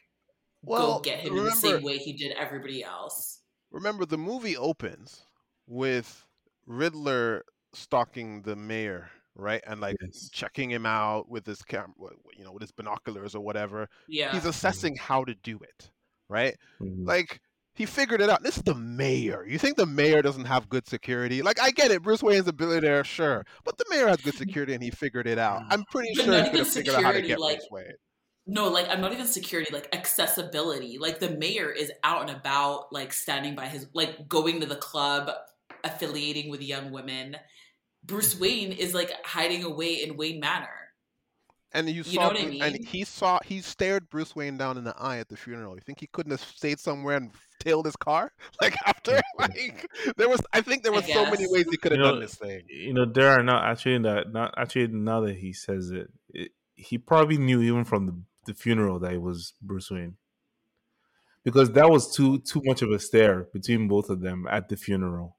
[0.63, 3.39] Well, go get him in the same way he did everybody else.
[3.71, 5.25] Remember, the movie opens
[5.67, 6.25] with
[6.65, 7.43] Riddler
[7.73, 10.29] stalking the mayor, right, and like Yes.
[10.31, 11.93] checking him out with his camera,
[12.37, 13.87] you know, with his binoculars or whatever.
[14.07, 14.31] Yeah.
[14.33, 15.89] He's assessing how to do it,
[16.29, 16.55] right?
[16.81, 17.07] Mhm.
[17.07, 17.39] Like
[17.73, 18.43] he figured it out.
[18.43, 19.45] This is the mayor.
[19.47, 21.41] You think the mayor doesn't have good security?
[21.41, 24.73] Like I get it, Bruce Wayne's a billionaire, sure, but the mayor has good security
[24.73, 25.63] and he figured it out.
[25.69, 27.59] I'm pretty But sure not he could even have figured out how to get like-
[27.59, 27.93] Bruce Wayne.
[28.51, 30.97] No, like I'm not even security, like accessibility.
[30.97, 34.75] Like the mayor is out and about, like standing by his, like going to the
[34.75, 35.31] club,
[35.85, 37.37] affiliating with young women.
[38.03, 40.67] Bruce Wayne is like hiding away in Wayne Manor.
[41.71, 44.57] And you You saw, know what I Bru- and he saw, he stared Bruce Wayne
[44.57, 45.75] down in the eye at the funeral.
[45.75, 48.33] You think he couldn't have stayed somewhere and tailed his car?
[48.61, 49.87] Like after, like
[50.17, 52.11] there was, I think there I was so many ways he could have You know,
[52.11, 52.63] done this thing.
[52.67, 56.51] you know there are not actually that not actually now that he says it, it
[56.75, 60.17] he probably knew even from the, the funeral that it was Bruce Wayne
[61.43, 64.75] because that was too too much of a stare between both of them at the
[64.77, 65.37] funeral.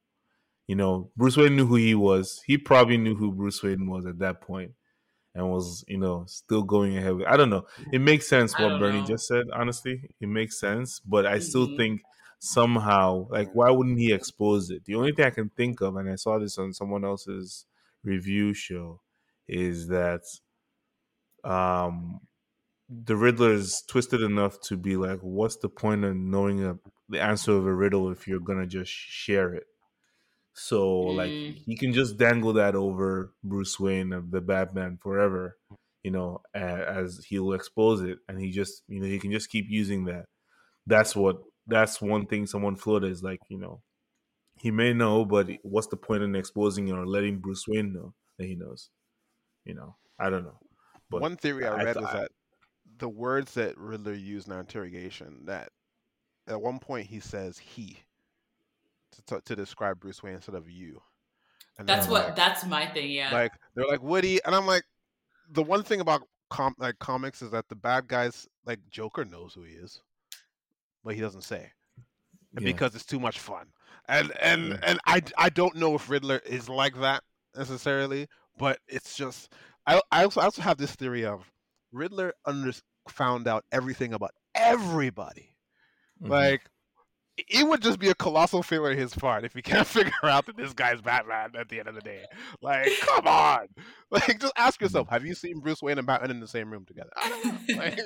[0.68, 2.42] You know, Bruce Wayne knew who he was.
[2.46, 4.74] He probably knew who Bruce Wayne was at that point,
[5.34, 7.16] and was you know still going ahead.
[7.16, 7.66] With, I don't know.
[7.92, 9.04] It makes sense what Bernie know.
[9.04, 9.46] just said.
[9.52, 11.76] Honestly, it makes sense, but I still Mhm.
[11.76, 12.02] think
[12.40, 14.84] somehow like why wouldn't he expose it?
[14.86, 17.66] The only thing I can think of, and I saw this on someone else's
[18.04, 19.02] review show,
[19.48, 20.22] is that
[21.44, 22.20] um
[23.04, 26.78] the Riddler is twisted enough to be like, what's the point of knowing a,
[27.08, 29.64] the answer of a riddle if you're gonna just share it?
[30.54, 31.64] So like Mm.
[31.66, 35.58] he can just dangle that over Bruce Wayne of the Batman forever,
[36.02, 39.66] you know, as he'll expose it, and he just you know he can just keep
[39.68, 40.26] using that.
[40.86, 43.82] That's what that's one thing someone floated is like you know
[44.58, 48.14] he may know, but what's the point in exposing it or letting Bruce Wayne know
[48.38, 48.90] that he knows?
[49.64, 50.60] You know, I don't know.
[51.10, 52.32] But One theory I I read th- is that
[53.02, 55.70] the words that Riddler used in our interrogation, that
[56.46, 57.98] at one point he says he
[59.10, 61.02] to, to, to describe Bruce Wayne instead of you.
[61.78, 62.26] And That's what.
[62.26, 63.10] like- that's my thing.
[63.10, 63.32] Yeah.
[63.32, 64.84] like they're like Woody, and I'm like,
[65.50, 69.52] the one thing about com- like comics is that the bad guys, like Joker, knows
[69.52, 70.00] who he is,
[71.02, 71.72] but he doesn't say
[72.54, 72.72] and yeah.
[72.72, 73.66] because it's too much fun.
[74.08, 74.78] And and Yeah.
[74.84, 77.24] and I I don't know if Riddler is like that
[77.56, 79.52] necessarily, but it's just
[79.86, 81.50] I I also I also have this theory of
[81.92, 82.72] Riddler under
[83.08, 85.54] found out everything about everybody.
[86.22, 86.28] Mhm.
[86.28, 86.62] Like
[87.36, 90.46] it would just be a colossal failure on his part if he can't figure out
[90.46, 92.24] that this guy's Batman at the end of the day.
[92.60, 93.68] Like, come on!
[94.10, 96.84] Like, just ask yourself: Have you seen Bruce Wayne and Batman in the same room
[96.84, 97.08] together?
[97.16, 97.58] I don't know.
[97.78, 97.98] Like,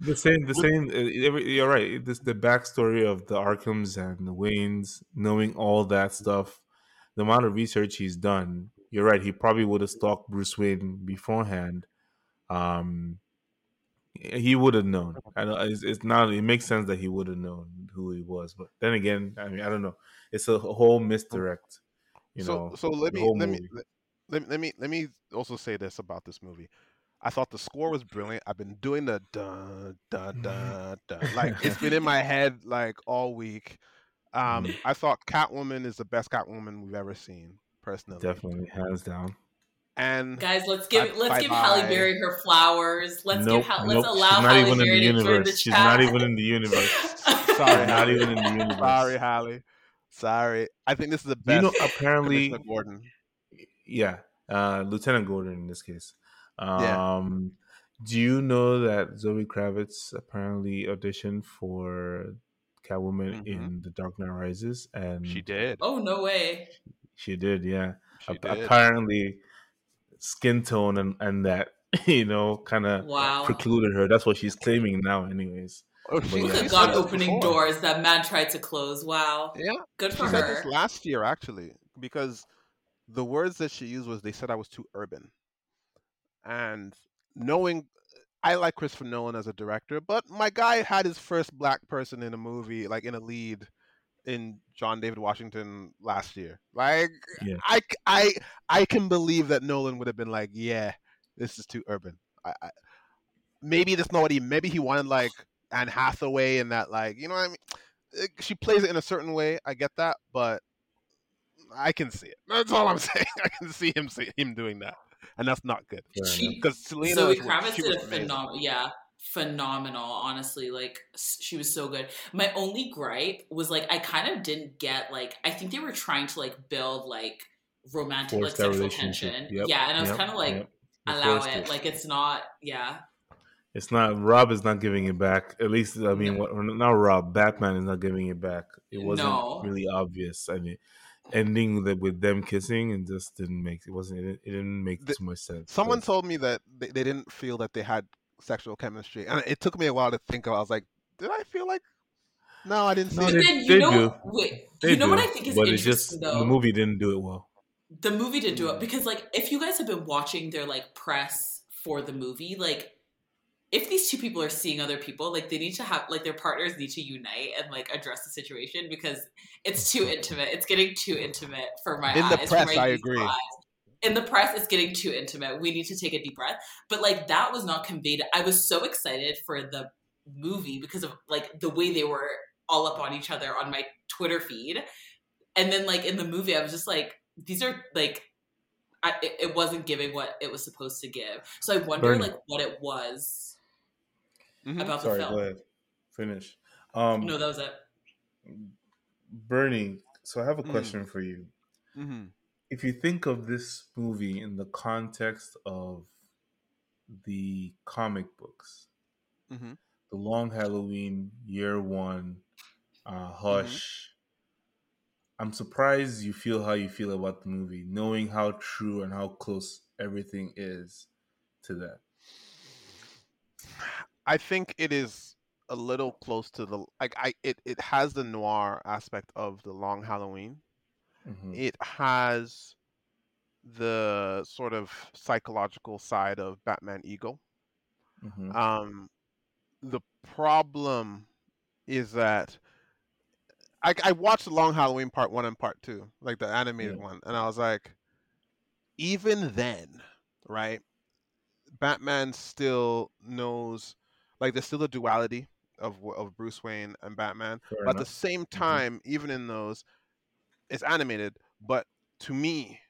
[0.00, 4.34] the same the same uh, you're right this the backstory of the arkhams and the
[4.34, 6.60] waynes knowing all that stuff
[7.16, 10.98] the amount of research he's done you're right he probably would have stalked bruce wayne
[11.04, 11.86] beforehand
[12.50, 13.18] um
[14.22, 17.28] he would have known I know it's, it's not it makes sense that he would
[17.28, 19.96] have known who he was but then again i mean i don't know
[20.32, 21.80] it's a whole misdirect
[22.34, 23.84] you so know so let me let me let,
[24.28, 26.68] let, let me let me also say this about this movie.
[27.24, 28.42] I thought the score was brilliant.
[28.46, 32.96] I've been doing the dun dun dun dun like it's been in my head like
[33.06, 33.78] all week.
[34.34, 34.78] Um, Mhm.
[34.84, 38.20] I thought Catwoman is the best Catwoman we've ever seen, personally.
[38.20, 39.36] definitely hands down
[39.96, 41.62] And Guys, let's give Bye- let's give bye-bye.
[41.80, 43.22] Halle Berry her flowers.
[43.24, 43.96] Let's nope, give Hal- nope.
[43.96, 46.34] let's allow she's not Halle even in the to join the she's not even in
[46.34, 46.90] the universe
[47.56, 49.60] Sorry, not even in the universe sorry, Halle.
[50.10, 50.68] Sorry.
[50.86, 51.78] I think this is the Do you best.
[51.80, 53.02] know apparently Commissioner Gordon.
[53.86, 54.16] yeah
[54.48, 56.14] uh lieutenant gordon in this case
[56.58, 57.14] Yeah.
[57.16, 57.52] um
[58.04, 62.34] do you know that zoe kravitz apparently auditioned for
[62.88, 63.46] catwoman Mhm.
[63.46, 65.78] in the dark knight rises and She did.
[65.80, 66.68] Oh no way!
[67.14, 68.64] she did yeah She Ap- did.
[68.64, 69.38] apparently
[70.24, 71.70] skin tone and and that
[72.06, 73.42] you know kind of Wow.
[73.44, 76.42] precluded her that's what she's claiming now anyways Oh, But she, yeah.
[76.44, 77.52] Look she at said God opening before.
[77.52, 79.04] doors that man tried to close.
[79.04, 79.52] Wow.
[79.56, 80.54] Yeah, Good she for said her.
[80.54, 82.44] this last year actually because
[83.08, 85.30] the words that she used was they said I was too urban.
[86.44, 86.92] And
[87.36, 87.86] knowing
[88.42, 92.22] I like Christopher Nolan as a director, but my guy had his first black person
[92.22, 93.66] in a movie, like in a lead
[94.24, 96.60] in John David Washington last year.
[96.74, 97.10] Like
[97.44, 97.56] Yeah.
[97.66, 98.32] I, c- I,
[98.68, 100.92] I can believe that Nolan would have been like, yeah,
[101.36, 102.18] this is too urban.
[102.44, 102.70] I, I
[103.60, 104.40] maybe that's not what he.
[104.40, 105.30] Maybe he wanted like
[105.70, 108.28] Anne Hathaway and that, like you know what I mean.
[108.40, 109.58] She plays it in a certain way.
[109.64, 110.62] I get that, but
[111.74, 112.36] I can see it.
[112.48, 113.24] That's all I'm saying.
[113.44, 114.94] I can see him see him doing that,
[115.38, 116.02] and that's not good.
[116.54, 118.90] Because Selina, Zoe is- Kravitz did was a phenomenal, yeah,
[119.22, 120.02] phenomenal.
[120.02, 122.08] Honestly, like she was so good.
[122.32, 125.92] My only gripe was like I kind of didn't get like I think they were
[125.92, 127.42] trying to like build like
[127.92, 129.48] romantic Force like sexual tension.
[129.50, 130.68] Yep, Yeah, and I was yep, kind of like yep.
[131.06, 131.68] Allow forced it.
[131.68, 132.42] Like it's not.
[132.62, 132.98] Yeah,
[133.74, 135.56] It's not Rob is not giving it back.
[135.60, 136.40] At least I mean, No.
[136.40, 137.32] what, not Rob.
[137.34, 138.64] Batman is not giving it back.
[138.90, 139.62] It wasn't No.
[139.64, 140.48] really obvious.
[140.48, 140.76] I mean,
[141.32, 145.04] ending the, with them kissing and just didn't make it wasn't it, it didn't make
[145.06, 145.72] The- too much sense.
[145.72, 148.06] Someone 'cause- told me that they, they didn't feel that they had
[148.42, 150.52] sexual chemistry, and it took me a while to think of.
[150.54, 150.84] I was like,
[151.18, 151.82] did I feel like?
[152.64, 153.38] No, I didn't see No, but it.
[153.38, 154.14] they- then you they know, do.
[154.24, 156.38] wait, they you know what I think is but it interesting just though.
[156.38, 157.48] the movie didn't do it well.
[158.00, 160.94] the movie didn't do it because like if you guys have been watching their like
[160.94, 162.92] press for the movie like
[163.72, 166.34] if these two people are seeing other people like they need to have like their
[166.34, 169.18] partners need to unite and like address the situation because
[169.64, 172.88] it's too intimate it's getting too intimate for my In the eyes for press, I
[172.88, 173.20] agree.
[173.20, 173.28] eyes.
[174.02, 176.56] In the press it's getting too intimate we need to take a deep breath
[176.88, 179.88] but like that was not conveyed i was so excited for the
[180.34, 182.28] movie because of like the way they were
[182.68, 184.82] all up on each other on my twitter feed
[185.56, 188.22] and then like in the movie i was just like these are like
[189.04, 192.22] I, it, it wasn't giving what it was supposed to give so i wonder Bernie.
[192.22, 193.56] like what it was
[194.64, 194.80] Mhm.
[194.80, 195.56] about Sorry, the film go ahead.
[196.12, 196.56] Finish.
[196.94, 197.72] Um, no that was it
[199.48, 199.98] Bernie.
[200.22, 200.70] So I have a Mm.
[200.70, 201.46] question for you.
[201.96, 202.30] Mhm.
[202.72, 206.08] If you think of this movie in the context of
[207.24, 208.88] the comic books,
[209.50, 209.74] Mhm.
[210.12, 212.44] The Long Halloween, Year One,
[213.06, 214.16] uh, Hush,
[215.38, 219.28] I'm surprised you feel how you feel about the movie, knowing how true and how
[219.28, 221.08] close everything is
[221.64, 222.00] to that.
[224.26, 225.36] I think it is
[225.68, 229.72] a little close to the like I it, it has the noir aspect of the
[229.72, 230.62] long Halloween.
[231.24, 231.62] Mhm.
[231.66, 232.76] It has
[233.64, 237.40] the sort of psychological side of Batman ego.
[238.22, 238.52] Mhm.
[238.54, 239.08] Um
[239.82, 241.28] the problem
[241.86, 242.58] is that
[243.82, 246.96] I, I watched the Long Halloween part one and part two, like the animated Yeah.
[246.96, 247.94] one, and I was like,
[248.98, 250.02] even then,
[250.48, 250.80] right?
[251.80, 253.96] Batman still knows,
[254.40, 258.06] like, there's still a duality of of Bruce Wayne and Batman, Fair but at the
[258.06, 259.84] same time, even in those,
[260.72, 261.36] it's animated.
[261.60, 261.86] But
[262.20, 262.80] to me,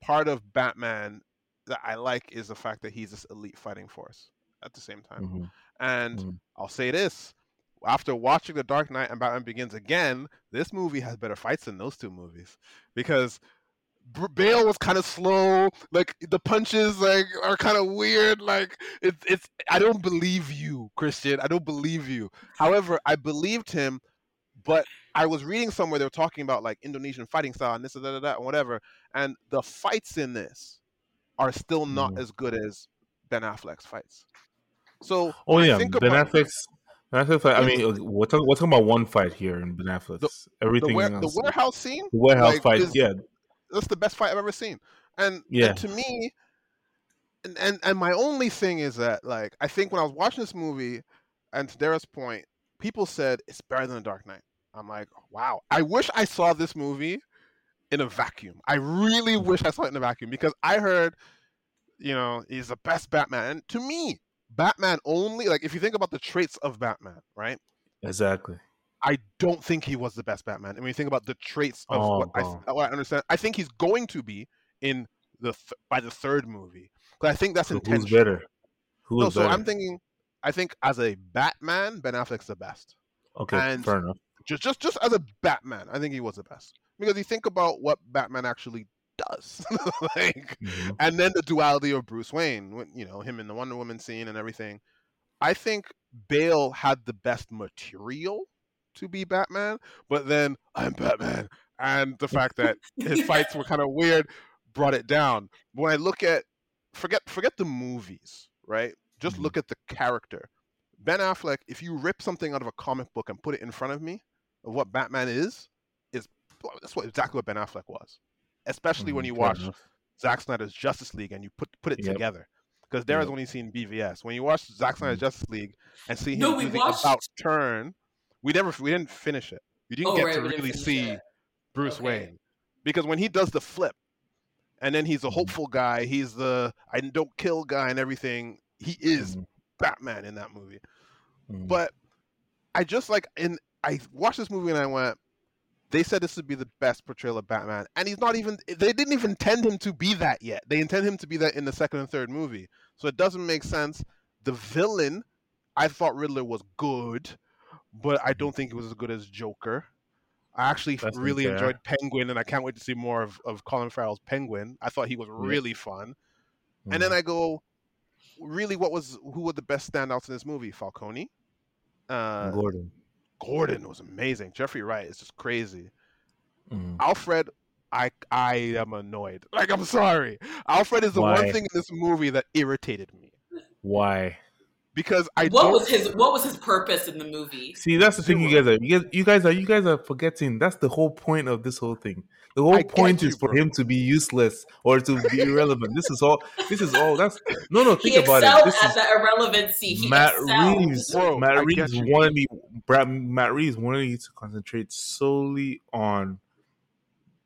[0.00, 1.20] part of Batman
[1.66, 4.30] that I like is the fact that he's this elite fighting force
[4.62, 5.28] at the same time.
[5.28, 5.50] Mhm.
[5.80, 6.40] And Mhm.
[6.56, 7.34] I'll say this:
[7.86, 11.78] after watching The Dark Knight and Batman Begins again, this movie has better fights than
[11.78, 12.58] those two movies
[12.94, 13.40] because
[14.34, 15.68] Bale was kind of slow.
[15.92, 18.40] Like the punches, like are kind of weird.
[18.40, 19.48] Like it's it's.
[19.70, 21.38] I don't believe you, Christian.
[21.40, 22.30] I don't believe you.
[22.56, 24.00] However, I believed him,
[24.64, 27.94] but I was reading somewhere they were talking about like Indonesian fighting style and this
[27.96, 28.80] and that, and that and whatever.
[29.14, 30.80] And the fights in this
[31.38, 32.18] are still not Mhm.
[32.20, 32.86] as good as
[33.28, 34.24] Ben Affleck's fights.
[35.02, 36.66] So Oh yeah, think Ben about- Affleck's.
[37.10, 39.86] Ben Affleck's fight- I mean, we're talking, we're talking about one fight here in Ben
[39.86, 40.20] Affleck's.
[40.20, 42.80] the, Everything the else, warehouse scene, the warehouse like, fight.
[42.82, 43.12] is- yeah,
[43.70, 44.78] that's the best fight I've ever seen.
[45.18, 45.68] And, Yeah.
[45.68, 46.32] and to me,
[47.44, 50.42] and, and and my only thing is that like I think when I was watching
[50.42, 51.00] this movie,
[51.52, 52.44] and to Dera's point,
[52.78, 54.42] people said it's better than The Dark Knight.
[54.80, 55.60] I'm like, wow.
[55.70, 57.20] I wish I saw this movie
[57.90, 58.60] in a vacuum.
[58.66, 59.48] I really mm-hmm.
[59.48, 61.14] wish I saw it in a vacuum because I heard,
[61.98, 63.50] you know, he's the best Batman.
[63.50, 64.18] And to me,
[64.50, 67.58] Batman only like if you think about the traits of Batman, right?
[68.02, 68.56] exactly.
[69.02, 70.72] I don't think he was the best Batman.
[70.72, 72.74] And when you think about the traits of Oh, what, I, oh.
[72.74, 74.46] what I understand, I think he's going to be
[74.82, 75.06] in
[75.40, 76.90] the th- by the third movie.
[77.18, 78.02] Because I think that's So intentional.
[78.02, 78.42] who's better?
[79.04, 79.52] Who's No, so better?
[79.52, 79.98] I'm thinking,
[80.42, 82.96] I think as a Batman, Ben Affleck's the best.
[83.38, 84.18] okay, and- fair enough.
[84.46, 87.46] Just just just as a Batman, I think he was the best because you think
[87.46, 88.86] about what Batman actually
[89.28, 89.64] does,
[90.16, 90.98] like, Mhm.
[90.98, 93.98] and then the duality of Bruce Wayne, when, you know, him in the Wonder Woman
[93.98, 94.80] scene and everything.
[95.40, 95.86] I think
[96.28, 98.44] Bale had the best material
[98.96, 101.48] to be Batman, but then I'm Batman,
[101.78, 104.28] and the fact that his fights were kind of weird
[104.74, 105.48] brought it down.
[105.74, 106.44] When I look at
[106.94, 108.94] forget forget the movies, right?
[109.20, 109.40] Just Mhm.
[109.40, 110.48] look at the character.
[110.98, 113.70] Ben Affleck, if you rip something out of a comic book and put it in
[113.72, 114.20] front of me
[114.64, 115.68] of what Batman is,
[116.12, 116.28] is
[116.80, 118.18] that's what exactly what Ben Affleck was.
[118.66, 119.88] Especially when Mhm, you watch enough.
[120.20, 122.12] Zack Snyder's Justice League and you put put it Yep.
[122.14, 122.48] together.
[122.82, 123.30] Because Dera's Yep.
[123.30, 124.24] only seen BVS.
[124.24, 125.20] When you watch Zack Snyder's Mhm.
[125.20, 125.74] Justice League
[126.08, 127.94] and see him No, we the watched- about turn,
[128.42, 129.62] we never we didn't finish it.
[129.88, 131.20] You didn't Oh, get right, to really see it.
[131.72, 132.04] Bruce Okay.
[132.04, 132.38] Wayne.
[132.84, 133.94] Because when he does the flip
[134.82, 135.32] and then he's a Mhm.
[135.34, 139.46] hopeful guy, he's the I don't kill guy and everything, he is Mhm,
[139.78, 140.80] Batman in that movie.
[141.50, 141.68] mhm.
[141.68, 141.94] But
[142.74, 145.18] I just like in I watched this movie and I went,
[145.90, 148.58] they said this would be the best portrayal of Batman, and he's not even.
[148.66, 150.62] They didn't even intend him to be that yet.
[150.68, 153.44] They intend him to be that in the second and third movie, so it doesn't
[153.44, 154.04] make sense.
[154.44, 155.22] The villain,
[155.76, 157.28] I thought Riddler was good,
[157.92, 159.84] but I don't think it was as good as Joker.
[160.54, 161.70] I actually That's really unfair.
[161.70, 164.76] enjoyed Penguin, and I can't wait to see more of, of Colin Farrell's Penguin.
[164.80, 166.14] I thought he was really fun.
[166.90, 167.62] And then I go,
[168.40, 170.70] really, what was who were the best standouts in this movie?
[170.70, 171.30] Falcone,
[172.08, 172.90] uh, Gordon.
[173.44, 174.52] Gordon was amazing.
[174.54, 175.90] Jeffrey Wright is just crazy.
[176.70, 176.96] Mm.
[177.00, 177.50] Alfred,
[177.92, 179.44] I I am annoyed.
[179.52, 180.38] Like I'm sorry,
[180.68, 181.34] Alfred is the Why?
[181.42, 183.32] one thing in this movie that irritated me
[183.82, 184.36] Why?
[184.94, 185.72] because I what don't.
[185.72, 187.74] was his What was his purpose in the movie?
[187.74, 188.78] See, that's the thing you guys are.
[188.82, 189.52] You guys, you guys are.
[189.52, 190.58] You guys are forgetting.
[190.58, 192.24] That's the whole point of this whole thing.
[192.56, 193.58] The whole I get point you, is for bro.
[193.62, 195.94] him to be useless or to be irrelevant.
[195.94, 196.42] This is all.
[196.68, 197.16] This is all.
[197.16, 197.40] That's
[197.70, 197.94] no, no.
[197.94, 198.64] He Think about it.
[198.64, 199.94] This at is the irrelevancy.
[199.94, 200.78] He Matt excelled.
[200.80, 201.10] Reeves.
[201.12, 202.46] Bro, Matt I Reeves wanted me.
[202.86, 206.40] Brad, Matt Reeves wanted you to concentrate solely on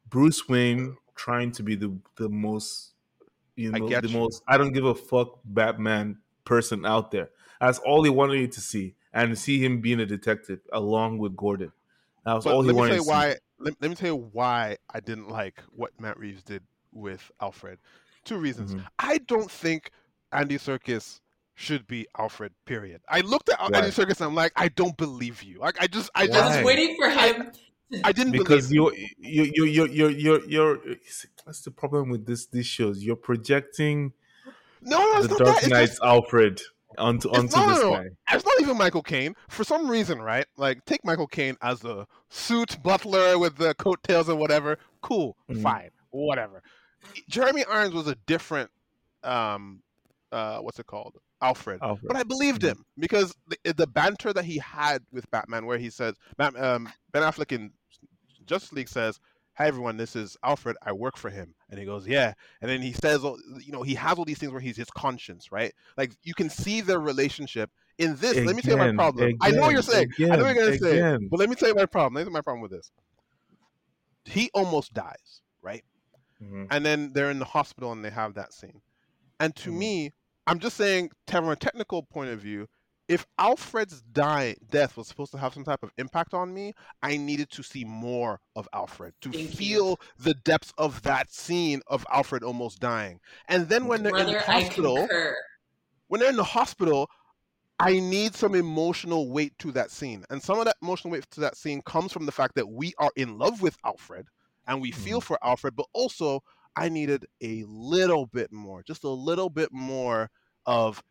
[0.09, 2.95] Bruce Wayne trying to be the the most,
[3.57, 4.19] you I know, get the you.
[4.19, 4.43] most.
[4.49, 7.31] I don't give a fuck Batman person out there.
[7.61, 11.37] That's all he wanted you to see, and see him being a detective along with
[11.37, 11.73] Gordon.
[12.25, 13.39] That was But all he let me wanted tell to you see.
[13.65, 13.71] Why.
[13.71, 16.63] Let, let me tell you why I didn't like what Matt Reeves did
[16.93, 17.79] with Alfred.
[18.25, 18.75] Two reasons.
[18.75, 18.87] Mhm.
[18.99, 19.91] I don't think
[20.33, 21.21] Andy Serkis
[21.55, 22.53] should be Alfred.
[22.65, 23.01] Period.
[23.09, 23.93] I looked at Andy Right.
[23.93, 25.59] Serkis and I'm like, I don't believe you.
[25.59, 26.57] Like I just, I I just, Why?
[26.57, 27.53] was waiting for him.
[28.03, 28.97] I didn't because believe.
[29.19, 30.79] you you you you you you you're
[31.47, 33.05] that's the problem with this these shows.
[33.05, 34.13] You're projecting
[34.81, 35.63] No, no, it's the not Dark that.
[35.65, 36.61] It's Knight's just, Alfred
[36.99, 37.91] onto It's- onto no, no, this no.
[37.93, 38.07] guy.
[38.33, 39.35] it's not even Michael Caine.
[39.49, 40.47] For some reason, right?
[40.57, 44.79] Like, take Michael Caine as the suit butler with the coattails and whatever.
[45.03, 45.63] Cool, Mhm.
[45.63, 46.63] fine, whatever.
[47.29, 48.71] Jeremy Irons was a different,
[49.23, 49.83] um,
[50.33, 51.17] uh, what's it called?
[51.43, 51.81] Alfred.
[51.83, 52.09] Alfred.
[52.09, 52.69] But I believed Mhm.
[52.69, 56.55] him because the, the banter that he had with Batman, where he says, um,
[57.13, 57.73] Ben Affleck in
[58.47, 59.21] Justice League says,
[59.57, 60.77] "Hi everyone, this is Alfred.
[60.83, 63.95] I work for him." And he goes, "Yeah." And then he says, you know, he
[63.95, 65.73] has all these things where he's his conscience, right?
[65.97, 67.71] Like you can see their relationship.
[67.99, 69.31] In this, let me tell you my Again, problem.
[69.41, 70.07] I know what you're saying.
[70.31, 72.15] I know what you're gonna say, but let me tell you my problem.
[72.15, 72.91] Let me my problem with this.
[74.25, 75.85] He almost dies, right?
[76.41, 76.71] Mhm.
[76.71, 78.83] and then they're in the hospital and they have that scene.
[79.41, 79.79] And to Mhm.
[79.79, 80.13] me,
[80.47, 82.69] I'm just saying, from a technical point of view,
[83.09, 87.17] if Alfred's die death was supposed to have some type of impact on me, I
[87.17, 89.57] needed to see more of Alfred to Thank you.
[89.57, 93.21] feel the depths of that scene of Alfred almost dying.
[93.49, 95.07] And then when they're in the hospital,
[96.09, 97.11] when they're in the hospital,
[97.79, 100.25] I need some emotional weight to that scene.
[100.31, 102.95] And some of that emotional weight to that scene comes from the fact that we
[102.99, 104.29] are in love with Alfred
[104.67, 105.27] and we feel mm-hmm.
[105.27, 106.41] for Alfred, but also
[106.77, 110.31] I needed a little bit more, just a little bit more
[110.67, 111.03] of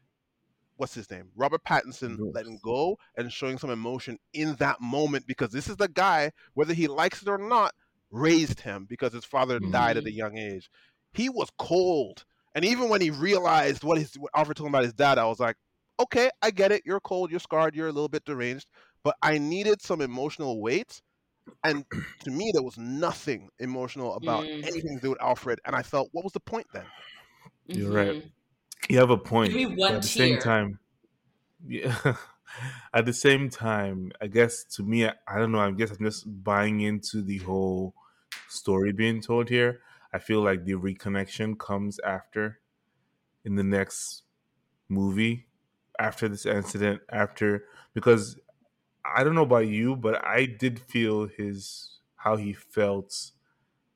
[0.83, 1.29] what's his name?
[1.37, 2.33] Robert Pattinson Bruce.
[2.33, 6.73] letting go and showing some emotion in that moment because this is the guy, whether
[6.73, 7.73] he likes it or not,
[8.11, 10.07] raised him because his father died at Mhm.
[10.07, 10.69] a young age.
[11.13, 12.25] He was cold.
[12.53, 15.25] And even when he realized what his what Alfred told him about his dad, I
[15.25, 15.55] was like,
[16.01, 16.83] okay, I get it.
[16.85, 18.67] You're cold, you're scarred, you're a little bit deranged,
[19.05, 21.01] but I needed some emotional weight.
[21.63, 21.85] And
[22.25, 24.63] to me, there was nothing emotional about Mm.
[24.63, 25.59] anything to do with Alfred.
[25.65, 26.91] And I felt, what was the point then?
[27.67, 28.15] You're right.
[28.89, 29.53] You have a point.
[29.53, 30.79] Give me one at the same time,
[31.65, 32.17] yeah.
[32.93, 35.59] at the same time, I guess to me, I, I don't know.
[35.59, 37.95] I guess I'm just buying into the whole
[38.47, 39.81] story being told here.
[40.13, 42.59] I feel like the reconnection comes after,
[43.45, 44.23] in the next
[44.89, 45.47] movie,
[45.99, 48.39] after this incident, after because
[49.05, 53.31] I don't know about you, but I did feel his how he felt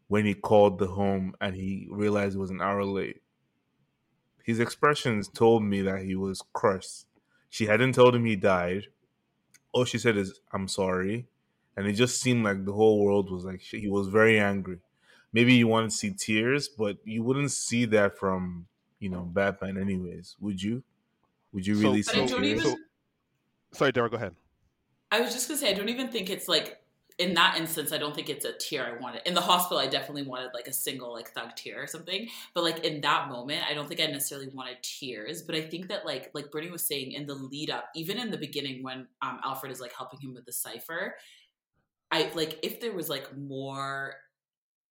[0.08, 3.22] when he called the home and he realized it was an hour late
[4.48, 7.06] his expressions told me that he was crushed.
[7.50, 8.88] She hadn't told him he died.
[9.74, 11.28] All she said is, I'm sorry.
[11.76, 14.80] And it just seemed like the whole world was like, he was very angry.
[15.34, 18.68] Maybe you want to see tears, but you wouldn't see that from,
[19.00, 20.38] you know, Batman, anyways.
[20.40, 20.82] Would you?
[21.52, 22.32] Would you really But see tears?
[22.44, 22.60] even.
[22.64, 22.78] So-
[23.74, 24.34] Sorry, Dera, go ahead.
[25.12, 26.82] I was just gonna say, I don't even think it's like
[27.18, 27.92] in that instance.
[27.92, 29.22] I don't think it's a tear I wanted.
[29.26, 32.28] In the hospital, I definitely wanted like a single like thug tear or something.
[32.54, 35.42] But like in that moment, I don't think I necessarily wanted tears.
[35.42, 38.30] But I think that like like Brittany was saying in the lead up, even in
[38.30, 41.16] the beginning when um, Alfred is like helping him with the cipher,
[42.12, 44.16] I like if there was like more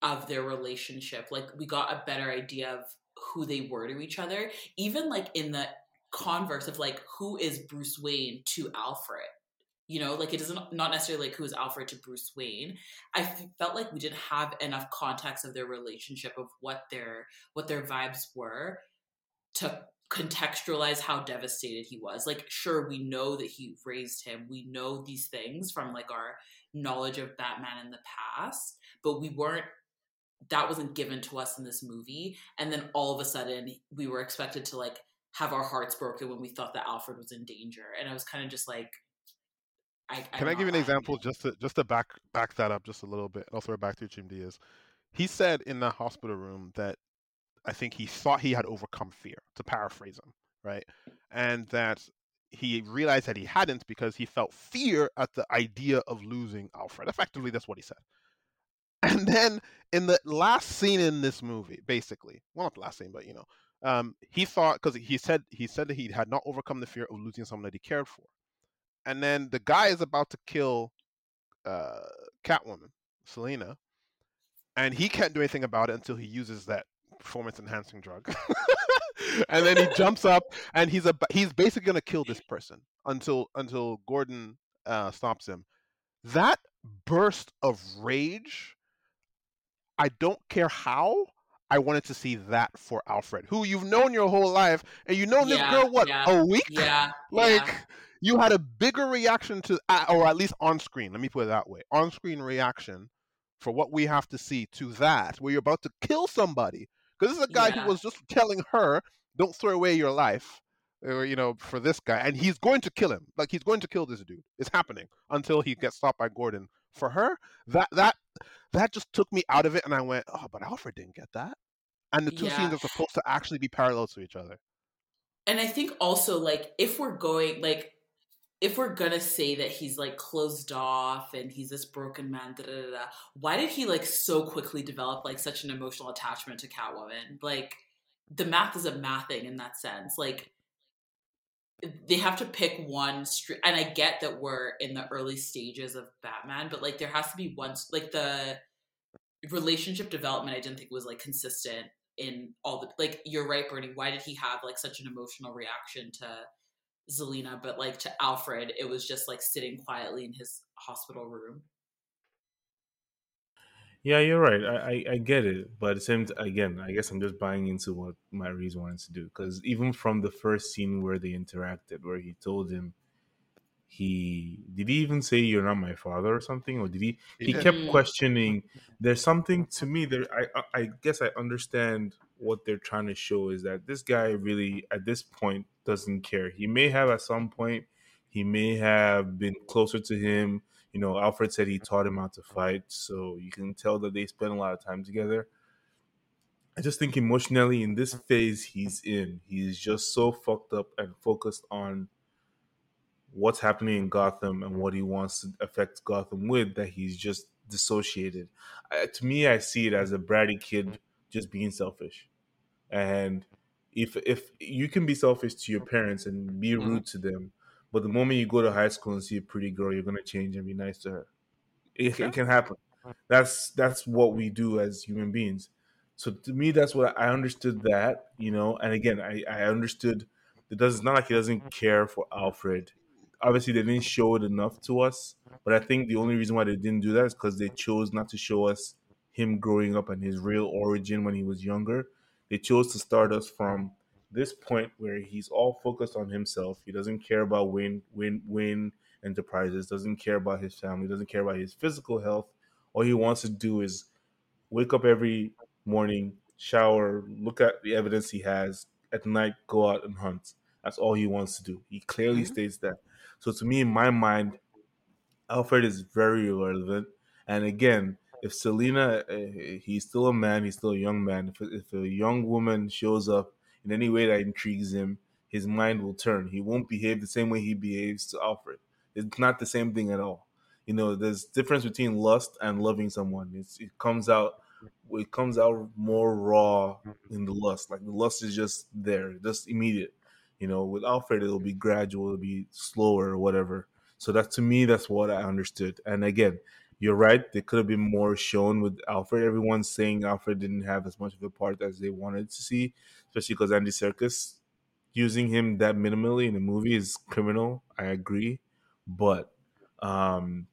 [0.03, 2.85] of their relationship, like we got a better idea of
[3.33, 4.51] who they were to each other.
[4.77, 5.67] Even like in the
[6.11, 9.27] converse of like who is Bruce Wayne to Alfred
[9.89, 12.77] you know like it doesn't not necessarily like who is alfred to bruce wayne
[13.15, 17.27] i f- felt like we didn't have enough context of their relationship of what their
[17.53, 18.79] what their vibes were
[19.55, 19.81] to
[20.11, 22.27] contextualize how devastated he was.
[22.27, 24.47] Like, sure, we know that he raised him.
[24.49, 26.37] We know these things from like our
[26.73, 27.99] knowledge of Batman in the
[28.37, 29.65] past, but we weren't
[30.51, 32.37] that wasn't given to us in this movie.
[32.59, 34.99] And then all of a sudden we were expected to like
[35.33, 37.85] have our hearts broken when we thought that Alfred was in danger.
[37.99, 38.93] And I was kind of just like
[40.09, 42.85] I, Can I give you an example just to just to back back that up
[42.85, 43.49] just a little bit?
[43.53, 44.59] I'll throw it back to you, Jim Diaz.
[45.13, 46.97] He said in the hospital room that
[47.65, 50.33] I think he thought he had overcome fear, to paraphrase him,
[50.63, 50.85] right?
[51.31, 52.09] And that
[52.51, 57.09] he realized that he hadn't because he felt fear at the idea of losing Alfred.
[57.09, 57.99] Effectively, that's what he said.
[59.03, 59.61] And then
[59.93, 63.35] in the last scene in this movie, basically, well, not the last scene, but you
[63.35, 63.45] know,
[63.83, 67.07] um, he thought because he said he said that he had not overcome the fear
[67.11, 68.25] of losing someone that he cared for.
[69.07, 70.93] And then the guy is about to kill
[71.67, 72.01] uh,
[72.45, 72.91] Catwoman,
[73.25, 73.79] Selina,
[74.77, 76.87] and he can't do anything about it until he uses that
[77.19, 78.35] performance enhancing drug.
[79.51, 80.45] and then he jumps up
[80.75, 85.65] and he's a he's basically gonna kill this person until until Gordon uh, stops him.
[86.25, 86.61] That
[87.07, 88.77] burst of rage
[89.99, 91.27] I don't care how.
[91.71, 95.27] I wanted to see that for Alfred, who you've known your whole life, and you
[95.27, 96.67] know this Yeah, girl what yeah, a week.
[96.71, 97.11] Yeah.
[97.33, 97.75] Like.
[98.21, 101.13] You had a bigger reaction to, or at least on screen.
[101.13, 103.11] Let me put it that way: on screen reaction
[103.61, 106.89] for what we have to see to that, where you're about to kill somebody.
[107.19, 107.83] Because this is a guy Yeah.
[107.83, 109.03] who was just telling her,
[109.37, 110.61] "Don't throw away your life,"
[111.03, 113.27] or you know, for this guy, and he's going to kill him.
[113.37, 114.43] Like he's going to kill this dude.
[114.59, 116.69] It's happening until he gets stopped by Gordon.
[116.95, 117.37] For her,
[117.67, 118.17] that that
[118.73, 121.29] that just took me out of it, and I went, "Oh, but Alfred didn't get
[121.35, 121.57] that."
[122.13, 122.57] And the two Yeah.
[122.57, 124.59] scenes are supposed to actually be parallel to each other.
[125.47, 127.93] And I think also like if we're going like
[128.61, 132.65] if we're gonna say that he's like closed off and he's this broken man, da,
[132.65, 133.05] da, da,
[133.35, 137.43] why did he like so quickly develop like such an emotional attachment to Catwoman?
[137.43, 137.75] Like
[138.35, 140.15] the math is a mathing in that sense.
[140.17, 140.51] Like
[142.09, 145.95] they have to pick one street, and I get that we're in the early stages
[145.95, 148.59] of Batman, but like there has to be one like the
[149.51, 150.57] relationship development.
[150.57, 151.87] I didn't think was like consistent
[152.17, 153.21] in all the like.
[153.27, 153.93] You're right, Bernie.
[153.95, 156.27] Why did he have like such an emotional reaction to
[157.09, 161.63] Selina, but like to Alfred, it was just like sitting quietly in his hospital room.
[164.03, 164.65] Yeah, you're right.
[164.65, 167.39] I, I, I get it, but at the same t- again, I guess I'm just
[167.39, 171.19] buying into what Matt Reeves wanted to do because even from the first scene where
[171.19, 172.95] they interacted, where he told him
[173.89, 177.19] he did he even say you're not my father or something, or did he?
[177.39, 177.63] He He did.
[177.63, 177.91] kept Mm.
[177.91, 178.65] questioning.
[179.01, 180.27] There's something to me there.
[180.33, 184.31] I I- I guess I understand what they're trying to show is that this guy
[184.31, 186.51] really at this point doesn't care.
[186.51, 187.85] He may have at some point,
[188.29, 190.63] he may have been closer to him
[190.97, 194.15] you know, Alfred said he taught him how to fight, so you can tell that
[194.15, 195.47] they spend a lot of time together.
[196.75, 201.15] I just think emotionally in this phase he's in, he's just so fucked up and
[201.19, 202.09] focused on
[203.31, 207.49] what's happening in Gotham and what he wants to affect Gotham with that he's just
[207.69, 208.49] dissociated.
[208.91, 212.27] I, to me, I see it as a bratty kid just being selfish.
[212.91, 213.45] And
[213.97, 216.87] if if you can be selfish to your parents and be Mhm.
[216.87, 217.53] rude to them,
[217.93, 220.23] but the moment you go to high school and see a pretty girl, you're gonna
[220.23, 221.29] change and be nice to her.
[221.95, 222.27] It, Yeah.
[222.27, 222.77] it can happen.
[223.29, 225.71] That's that's what we do as human beings.
[226.17, 228.77] So to me, that's what I understood that you know.
[228.79, 230.29] And again, I I understood
[230.71, 230.97] it does.
[230.97, 232.93] It's not like he doesn't care for Alfred.
[233.41, 235.37] Obviously, they didn't show it enough to us.
[235.65, 238.13] But I think the only reason why they didn't do that is because they chose
[238.13, 238.95] not to show us
[239.33, 242.09] him growing up and his real origin when he was younger.
[242.49, 243.93] They chose to start us from
[244.31, 246.81] this point where he's all focused on himself.
[246.85, 248.93] He doesn't care about win win Wayne
[249.25, 252.49] Enterprises, doesn't care about his family, doesn't care about his physical health.
[252.93, 254.07] All he wants to do is
[254.71, 255.53] wake up every
[255.85, 260.55] morning, shower, look at the evidence he has, at night go out and hunt.
[260.83, 261.83] That's all he wants to do.
[261.89, 262.47] He clearly Mhm.
[262.47, 262.99] states that.
[263.41, 264.59] So to me, in my mind,
[265.51, 267.09] Alfred is very irrelevant.
[267.47, 269.37] And again, if Selina, uh,
[269.83, 271.53] he's still a man, he's still a young man.
[271.53, 273.53] If, if a young woman shows up
[273.85, 275.19] in any way that intrigues him,
[275.49, 276.49] his mind will turn.
[276.49, 278.79] He won't behave the same way he behaves to Alfred.
[279.15, 280.47] It's not the same thing at all.
[280.87, 283.51] You know, there's difference between lust and loving someone.
[283.55, 284.61] It's, it comes out,
[285.11, 286.97] it comes out more raw
[287.31, 287.91] in the lust.
[287.91, 290.15] Like the lust is just there, just immediate.
[290.61, 293.89] You know, with Alfred, it'll be gradual, it'll be slower or whatever.
[294.19, 296.01] So that to me, that's what I understood.
[296.07, 296.59] And again,
[296.99, 297.51] you're right.
[297.53, 299.45] There could have been more shown with Alfred.
[299.45, 302.95] Everyone's saying Alfred didn't have as much of a part as they wanted to see,
[303.29, 304.55] especially because Andy Serkis
[305.13, 307.83] using him that minimally in the movie is criminal.
[307.99, 308.61] I agree,
[309.07, 309.53] but
[310.01, 310.67] um,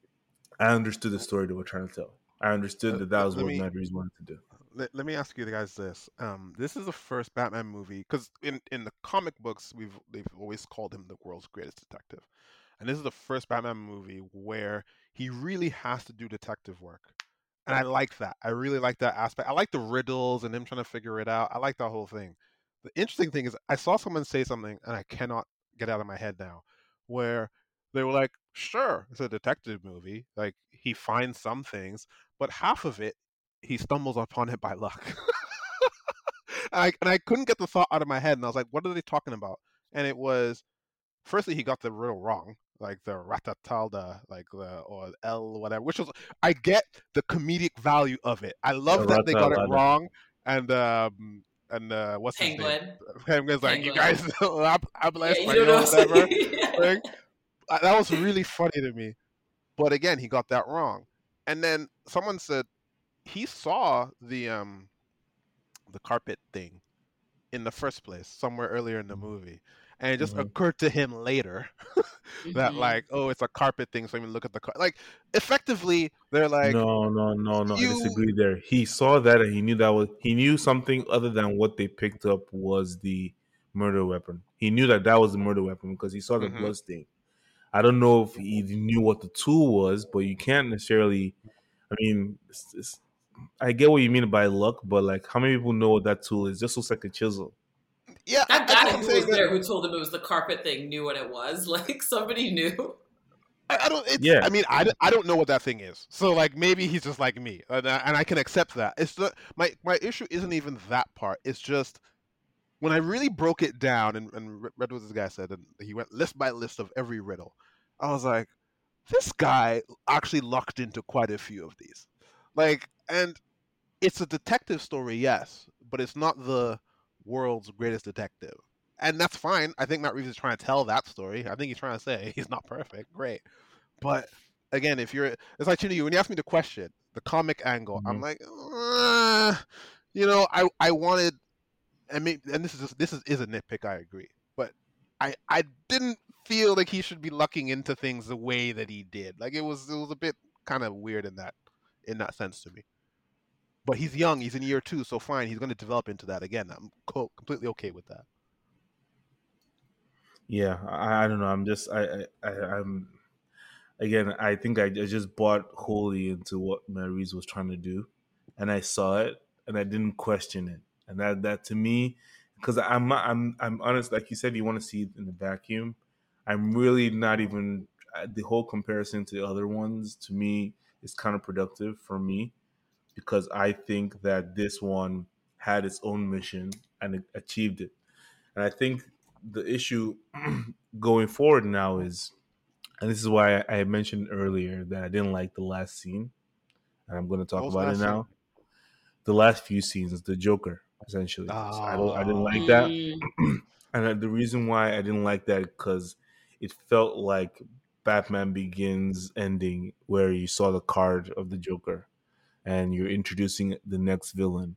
[0.58, 2.10] I understood the story they were trying to tell.
[2.40, 3.60] I understood Uh, that that was let what me-
[3.92, 4.38] wanted to do.
[4.74, 6.10] let, let me ask you guys this.
[6.18, 10.26] Um, this is the first Batman movie because in in the comic books we've they've
[10.38, 12.20] always called him the world's greatest detective,
[12.84, 17.14] and this is the first Batman movie where he really has to do detective work,
[17.66, 18.36] and I like that.
[18.42, 19.48] I really like that aspect.
[19.48, 21.48] I like the riddles and him trying to figure it out.
[21.50, 22.36] I like that whole thing.
[22.82, 25.46] The interesting thing is I saw someone say something and I cannot
[25.78, 26.60] get out of my head now,
[27.06, 27.50] where
[27.94, 30.26] they were like, "Sure, it's a detective movie.
[30.36, 32.06] Like he finds some things,
[32.38, 33.14] but half of it
[33.62, 35.02] he stumbles upon it by luck."
[36.70, 38.56] and, I, and I couldn't get the thought out of my head, and I was
[38.56, 39.58] like, "What are they talking about?"
[39.94, 40.62] And it was,
[41.24, 45.98] firstly, he got the riddle wrong, like the ratatalda, like the or L whatever, which
[45.98, 46.10] was
[46.42, 48.54] I get the comedic value of it.
[48.62, 50.08] I love The that they got it wrong,
[50.46, 52.76] and um and uh, what's his name?
[52.76, 52.98] Penguin.
[53.26, 53.94] Penguin's like, you Penguin.
[53.94, 55.84] guys hab- habla Yeah, you know.
[55.84, 56.28] whatever.
[56.38, 56.68] Yeah.
[56.80, 57.00] thing.
[57.68, 59.14] That was really funny to me.
[59.76, 61.06] But again, he got that wrong.
[61.46, 62.66] And then someone said
[63.24, 64.88] he saw the um
[65.92, 66.80] the carpet thing
[67.52, 69.60] in the first place somewhere earlier in the movie.
[70.00, 70.40] And it just Mhm.
[70.40, 71.68] occurred to him later
[72.54, 72.76] that Mhm.
[72.78, 74.74] like, oh, it's a carpet thing, so let me look at the car.
[74.76, 74.96] Like,
[75.34, 77.76] effectively, they're like, no, no, no, no.
[77.76, 78.56] you- I disagree there.
[78.56, 81.88] He saw that and he knew that was he knew something other than what they
[81.88, 83.32] picked up was the
[83.72, 84.42] murder weapon.
[84.56, 86.58] He knew that that was the murder weapon because he saw the Mhm.
[86.58, 87.06] blood stain.
[87.72, 91.34] I don't know if he knew what the tool was, but you can't necessarily.
[91.90, 93.00] I mean, it's, it's,
[93.60, 96.22] I get what you mean by luck, but like, how many people know what that
[96.22, 96.58] tool is?
[96.60, 97.52] Just looks like a chisel.
[98.26, 99.98] Yeah, That I- I guy don't who say was that- there who told him it
[99.98, 101.66] was the carpet thing knew what it was.
[101.74, 102.96] Like somebody knew.
[103.70, 104.06] I, I don't.
[104.06, 104.40] It's, Yeah.
[104.44, 106.06] I mean, I, I don't know what that thing is.
[106.10, 108.94] So like maybe he's just like me, uh, and I, and I can accept that.
[108.98, 111.38] It's the my my issue isn't even that part.
[111.44, 111.98] It's just
[112.80, 115.64] when I really broke it down and and re- read what this guy said, and
[115.80, 117.54] he went list by list of every riddle.
[118.00, 118.48] I was like,
[119.10, 122.06] this guy actually locked into quite a few of these,
[122.54, 123.34] like, and
[124.02, 126.78] it's a detective story, yes, but it's not the
[127.24, 128.54] world's greatest detective.
[129.00, 129.72] And that's fine.
[129.78, 131.46] I think Matt Reeves is trying to tell that story.
[131.48, 133.12] I think he's trying to say he's not perfect.
[133.12, 133.40] Great.
[134.00, 134.28] But
[134.72, 138.00] again, if you're, it's like you when you ask me the question, the comic angle,
[138.06, 138.22] I'm Mhm.
[138.22, 139.54] like, uh,
[140.12, 141.34] you know, I I wanted,
[142.10, 143.84] and maybe, and this is just, this is, is a nitpick.
[143.84, 144.72] I agree, but
[145.20, 149.04] I I didn't feel like he should be lucking into things the way that he
[149.04, 149.38] did.
[149.40, 151.54] Like it was it was a bit kind of weird in that
[152.06, 152.82] in that sense to me.
[153.86, 154.40] But he's young.
[154.40, 155.48] He's in year two, so fine.
[155.48, 156.70] He's going to develop into that again.
[156.70, 158.24] I'm co- completely okay with that.
[160.48, 161.46] Yeah, I, I don't know.
[161.46, 163.08] I'm just I, I I- I'm
[164.00, 164.32] again.
[164.38, 168.08] I think I, I just bought wholly into what Reeves was trying to do,
[168.58, 170.80] and I saw it, and I didn't question it.
[171.08, 172.16] And that that to me,
[172.56, 174.12] because I'm I'm I'm honest.
[174.12, 175.96] Like you said, you want to see it in the vacuum.
[176.46, 180.14] I'm really not even uh, the whole comparison to the other ones.
[180.26, 182.52] To me, is counterproductive for me
[183.14, 185.26] because I think that this one
[185.58, 187.92] had its own mission and it achieved it.
[188.56, 189.04] And I think
[189.42, 190.16] the issue
[191.00, 192.32] going forward now is,
[193.00, 196.32] and this is why I, I mentioned earlier that I didn't like the last scene,
[197.08, 198.06] and I'm going to talk What about it last scene?
[198.06, 198.28] now.
[199.24, 201.60] The last few scenes, the Joker, essentially.
[201.70, 203.20] So I don't, I didn't like that, Mm.
[203.94, 206.16] and the reason why I didn't like that because
[206.60, 207.62] it felt like
[208.04, 212.06] Batman Begins ending, where you saw the card of the Joker,
[212.64, 214.76] and you're introducing the next villain.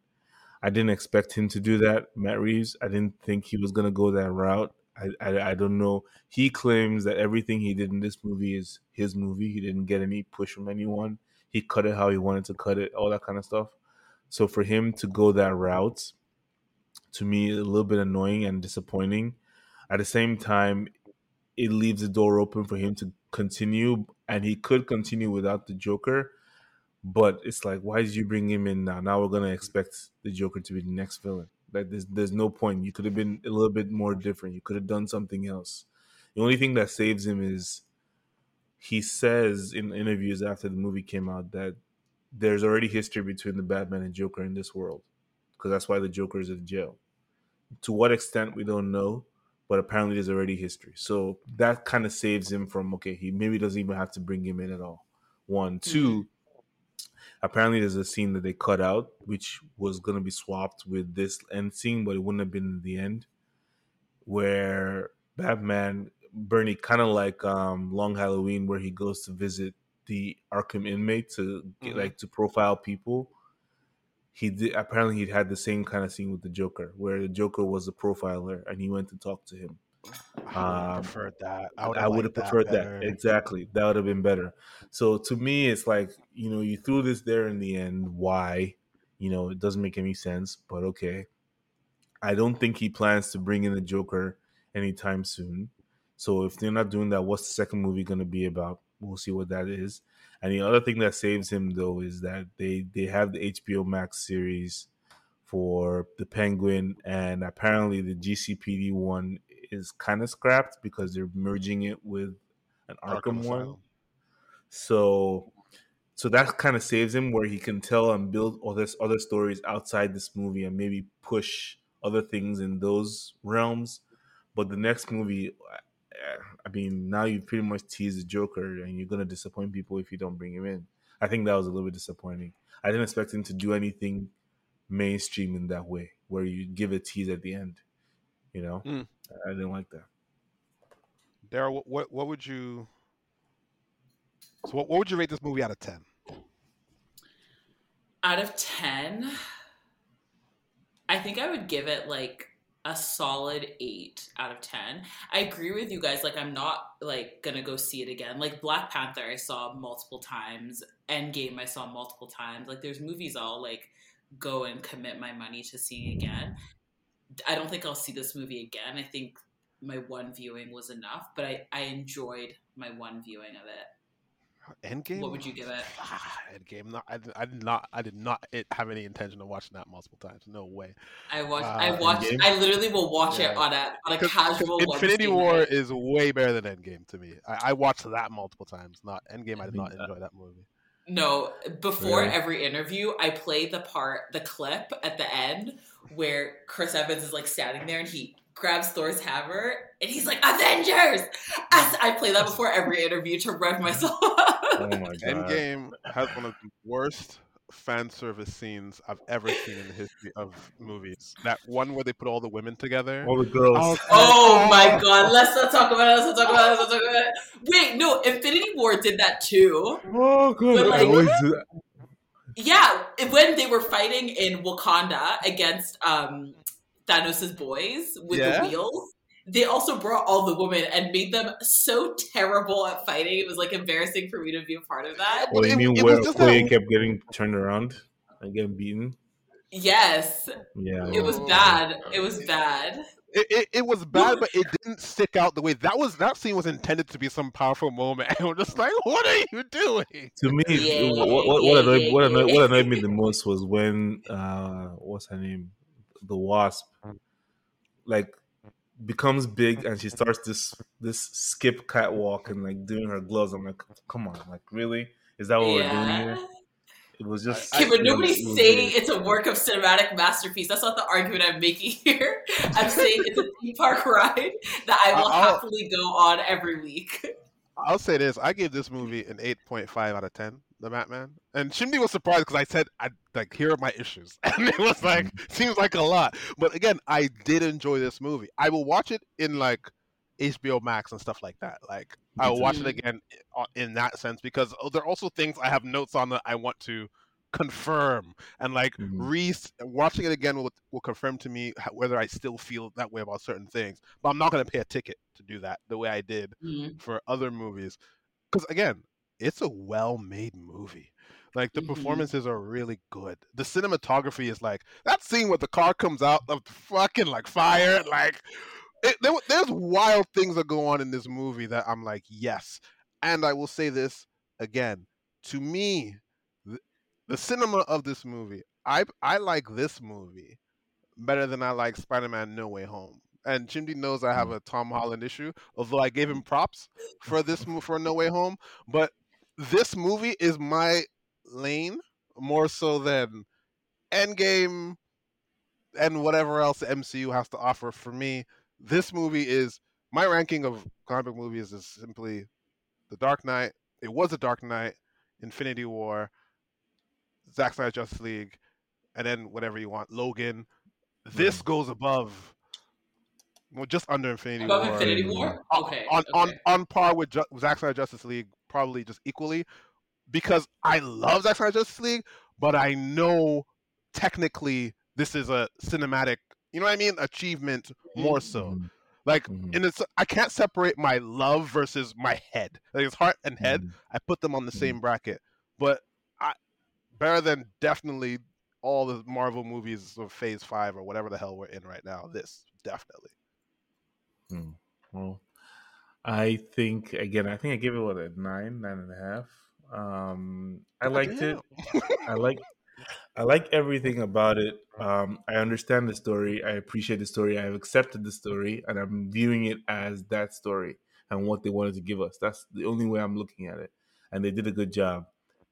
[0.61, 2.75] I didn't expect him to do that, Matt Reeves.
[2.81, 4.73] I didn't think he was gonna go that route.
[4.97, 6.03] I, I I don't know.
[6.29, 9.51] He claims that everything he did in this movie is his movie.
[9.51, 11.19] He didn't get any push from anyone.
[11.49, 13.69] He cut it how he wanted to cut it, all that kind of stuff.
[14.29, 16.11] So for him to go that route,
[17.13, 19.35] to me, a little bit annoying and disappointing.
[19.89, 20.87] At the same time,
[21.55, 25.73] it leaves the door open for him to continue, and he could continue without the
[25.73, 26.31] Joker.
[27.07, 28.99] But it's like, why did you bring him in now?
[28.99, 31.47] Now we're gonna expect the Joker to be the next villain.
[31.71, 32.83] Like, there's there's no point.
[32.83, 34.55] You could have been a little bit more different.
[34.55, 35.85] You could have done something else.
[36.35, 37.83] The only thing that saves him is
[38.77, 41.75] he says in interviews after the movie came out that
[42.31, 45.01] there's already history between the Batman and Joker in this world,
[45.57, 46.97] because that's why the Joker is in jail.
[47.83, 49.23] To what extent we don't know,
[49.69, 50.93] but apparently there's already history.
[50.95, 54.43] So that kind of saves him from okay, he maybe doesn't even have to bring
[54.43, 55.05] him in at all.
[55.45, 55.91] One, mm-hmm.
[55.91, 56.27] 2
[57.41, 61.39] apparently there's a scene that they cut out, which was gonna be swapped with this
[61.51, 63.25] end scene, but it wouldn't have been the end,
[64.25, 69.73] where Batman Bernie kind of like um Long Halloween, where he goes to visit
[70.05, 71.97] the Arkham inmate to get, Mhm.
[71.97, 73.31] like to profile people.
[74.33, 77.27] He did apparently he had the same kind of scene with the Joker, where the
[77.27, 79.79] Joker was the profiler and he went to talk to him.
[80.53, 81.71] I would Um, have preferred that.
[81.77, 82.97] I I would would have, have preferred that, better.
[83.01, 83.69] exactly.
[83.73, 84.53] That would have been better.
[84.89, 88.07] So to me, it's like you know you threw this there in the end.
[88.15, 88.75] Why?
[89.19, 91.27] You know, it doesn't make any sense, but okay.
[92.21, 94.39] I don't think he plans to bring in the Joker
[94.73, 95.69] anytime soon.
[96.15, 98.81] So if they're not doing that, what's the second movie going to be about?
[98.99, 100.01] We'll see what that is.
[100.41, 103.85] And the other thing that saves him though is that they they have the HBO
[103.85, 104.87] Max series
[105.45, 109.39] for the Penguin, and apparently the GCPD one
[109.71, 112.35] is kind of scrapped because they're merging it with
[112.89, 113.75] an Arkham, Arkham one.
[114.69, 115.51] So
[116.17, 119.19] so that kind of saves him where he can tell and build all this other
[119.19, 123.99] stories outside this movie and maybe push other things in those realms.
[124.55, 125.51] But the next movie,
[126.65, 130.11] I mean, now you've pretty much teased the Joker, and you're gonna disappoint people if
[130.11, 130.87] you don't bring him in.
[131.21, 132.53] I think that was a little bit disappointing.
[132.83, 134.29] I didn't expect him to do anything
[134.89, 137.81] mainstream in that way, where you give a tease at the end.
[138.57, 139.07] You know, mm.
[139.45, 140.05] I didn't like that.
[141.51, 142.87] Daryl, what, what, what would you?
[144.65, 146.03] So, what, what would you rate this movie out of ten?
[148.23, 149.29] Out of ten,
[151.07, 152.47] I think I would give it like
[152.83, 155.03] a solid eight out of ten.
[155.31, 156.23] I agree with you guys.
[156.23, 158.39] Like, I'm not like gonna go see it again.
[158.39, 160.83] Like Black Panther, I saw multiple times.
[161.09, 162.67] Endgame, I saw multiple times.
[162.67, 163.87] Like, there's movies I'll like
[164.39, 166.55] go and commit my money to seeing again.
[167.47, 168.97] I don't think I'll see this movie again.
[168.97, 169.37] I think
[169.81, 173.87] my one viewing was enough, but I I enjoyed my one viewing of it.
[174.83, 175.21] Endgame.
[175.21, 175.83] What would you give it?
[175.99, 176.91] Ah, Endgame.
[176.91, 177.87] Not, I, I did not.
[177.93, 180.43] I did not have any intention of watching that multiple times.
[180.45, 180.93] No way.
[181.31, 181.65] I watched.
[181.65, 182.21] Uh, I watch.
[182.21, 182.39] Endgame?
[182.41, 183.51] I literally will watch yeah.
[183.51, 184.79] it on a on a casual.
[184.79, 185.69] Infinity War night.
[185.69, 187.35] is way better than Endgame to me.
[187.47, 188.99] I, I, watched that multiple times.
[189.03, 189.61] Not Endgame.
[189.61, 190.65] I did not enjoy that movie.
[191.07, 192.33] No, before really?
[192.33, 195.79] every interview, I play the part, the clip at the end
[196.13, 200.39] where Chris Evans is like standing there and he grabs Thor's hammer and he's like,
[200.39, 201.21] Avengers!
[201.71, 204.59] I play that before every interview to rev myself up.
[204.79, 205.21] Oh my god.
[205.23, 207.39] Endgame has one of the worst
[207.71, 211.35] fan service scenes I've ever seen in the history of movies.
[211.43, 213.25] That one where they put all the women together.
[213.27, 213.77] All the girls.
[213.77, 216.23] Oh, oh my god, let's not talk about it.
[216.23, 216.79] Let's not talk about it.
[216.79, 217.33] Let's not talk about it.
[217.67, 219.99] Wait, no, Infinity War did that too.
[220.13, 221.65] Oh god, like, I always do that.
[222.55, 226.53] Yeah, when they were fighting in Wakanda against um
[227.07, 228.61] Thanos' boys with yeah.
[228.61, 229.13] the wheels
[229.47, 233.39] they also brought all the women and made them so terrible at fighting.
[233.39, 235.47] It was like embarrassing for me to be a part of that.
[235.51, 237.95] Well, you mean it, where Okoye kept getting turned around
[238.41, 239.15] and getting beaten?
[239.71, 240.49] Yes.
[240.75, 241.09] Yeah.
[241.13, 242.01] It was bad.
[242.13, 243.05] It was bad.
[243.33, 246.15] It, it, it, was bad, but it didn't stick out the way that was.
[246.15, 249.45] That scene was intended to be some powerful moment, and we're just like, "What are
[249.51, 253.09] you doing?" To me, yeah, what, what, what, annoyed, what, annoyed, what annoyed me the
[253.09, 255.71] most was when uh, what's her name,
[256.23, 256.85] the Wasp,
[258.05, 258.29] like
[259.05, 263.53] becomes big and she starts this this skip catwalk and like doing her gloves.
[263.53, 265.07] I'm like, come on, like really?
[265.39, 265.73] Is that what yeah.
[265.73, 266.47] we're doing here?
[267.19, 267.73] It was just.
[267.73, 270.67] Okay, but nobody's it saying it's a work of cinematic masterpiece.
[270.67, 272.43] That's not the argument I'm making here.
[272.75, 274.51] I'm saying it's a theme park ride
[274.85, 277.25] that I will I'll, happily go on every week.
[277.77, 281.31] I'll say this: I gave this movie an 8.5 out of 10 the Batman.
[281.53, 284.77] And Chimdi was surprised because I said, "I like here are my issues," and it
[284.79, 285.53] was like mm-hmm.
[285.53, 286.35] seems like a lot.
[286.57, 288.49] But again, I did enjoy this movie.
[288.57, 289.89] I will watch it in like
[290.39, 291.79] HBO Max and stuff like that.
[291.89, 293.21] Like I will watch it again
[293.55, 296.41] uh, in that sense because oh, there are also things I have notes on that
[296.45, 297.07] I want to
[297.53, 299.21] confirm and like mm-hmm.
[299.21, 303.21] re watching it again will will confirm to me whether I still feel that way
[303.21, 303.99] about certain things.
[304.21, 306.53] But I'm not going to pay a ticket to do that the way I did
[306.63, 306.97] mm-hmm.
[306.97, 307.97] for other movies
[308.51, 309.03] because again,
[309.39, 311.11] it's a well-made movie.
[311.55, 311.93] Like the mm-hmm.
[311.93, 313.37] performances are really good.
[313.55, 318.03] The cinematography is like that scene where the car comes out of fucking like fire.
[318.09, 318.41] Like
[319.03, 322.79] it, there, there's wild things that go on in this movie that I'm like, yes.
[323.23, 324.27] And I will say this
[324.59, 325.07] again.
[325.45, 326.17] To me,
[327.27, 330.57] the, cinema of this movie, I I like this movie
[331.17, 333.19] better than I like Spider-Man No Way Home.
[333.45, 334.57] And Chimdi knows I have mm.
[334.57, 336.89] a Tom Holland issue, although I gave him props
[337.21, 338.57] for this for No Way Home.
[338.87, 339.11] But
[339.57, 341.03] this movie is my
[341.45, 341.99] lane
[342.37, 343.45] more so than
[344.11, 344.95] Endgame
[345.99, 347.91] and whatever else the MCU has to offer.
[347.91, 348.45] For me,
[348.79, 349.79] this movie is
[350.11, 352.45] my ranking of comic movies is simply
[353.09, 353.71] The Dark Knight.
[354.01, 354.93] It was a Dark Knight,
[355.41, 356.29] Infinity War,
[357.55, 358.57] Zack Snyder Justice League,
[359.15, 360.65] and then whatever you want, Logan.
[361.25, 362.55] This goes above
[363.73, 364.77] well, just under Infinity War.
[364.77, 364.93] Above War.
[364.93, 365.65] Infinity War?
[365.75, 366.05] Okay.
[366.09, 366.29] On, okay.
[366.33, 369.65] on, on par with Ju- Zack Snyder Justice League, probably just equally,
[370.31, 372.23] because I love Zack Snyder Justice League,
[372.59, 373.65] but I know
[374.13, 376.37] technically this is a cinematic,
[376.71, 378.63] you know what I mean, achievement more so.
[378.63, 378.85] Mm-hmm.
[379.25, 379.71] Like, mm-hmm.
[379.73, 382.79] and it's I can't separate my love versus my head.
[382.93, 383.81] Like it's heart and head.
[383.81, 383.91] Mm-hmm.
[384.13, 385.01] I put them on the same mm-hmm.
[385.01, 385.41] bracket,
[385.77, 385.99] but I
[387.19, 388.39] better than definitely
[388.81, 392.29] all the Marvel movies of Phase Five or whatever the hell we're in right now.
[392.31, 393.31] This definitely.
[394.49, 394.69] Hmm.
[395.11, 395.41] Well,
[396.23, 397.47] I think again.
[397.47, 399.45] I think I gave it what a nine, nine and a half.
[399.91, 401.57] Um, I liked it.
[402.27, 402.59] I like
[403.35, 404.75] I like everything about it.
[404.99, 406.63] Um, I understand the story.
[406.63, 407.59] I appreciate the story.
[407.59, 410.97] I've accepted the story, and I'm viewing it as that story
[411.29, 412.37] and what they wanted to give us.
[412.41, 413.91] That's the only way I'm looking at it,
[414.31, 415.25] and they did a good job.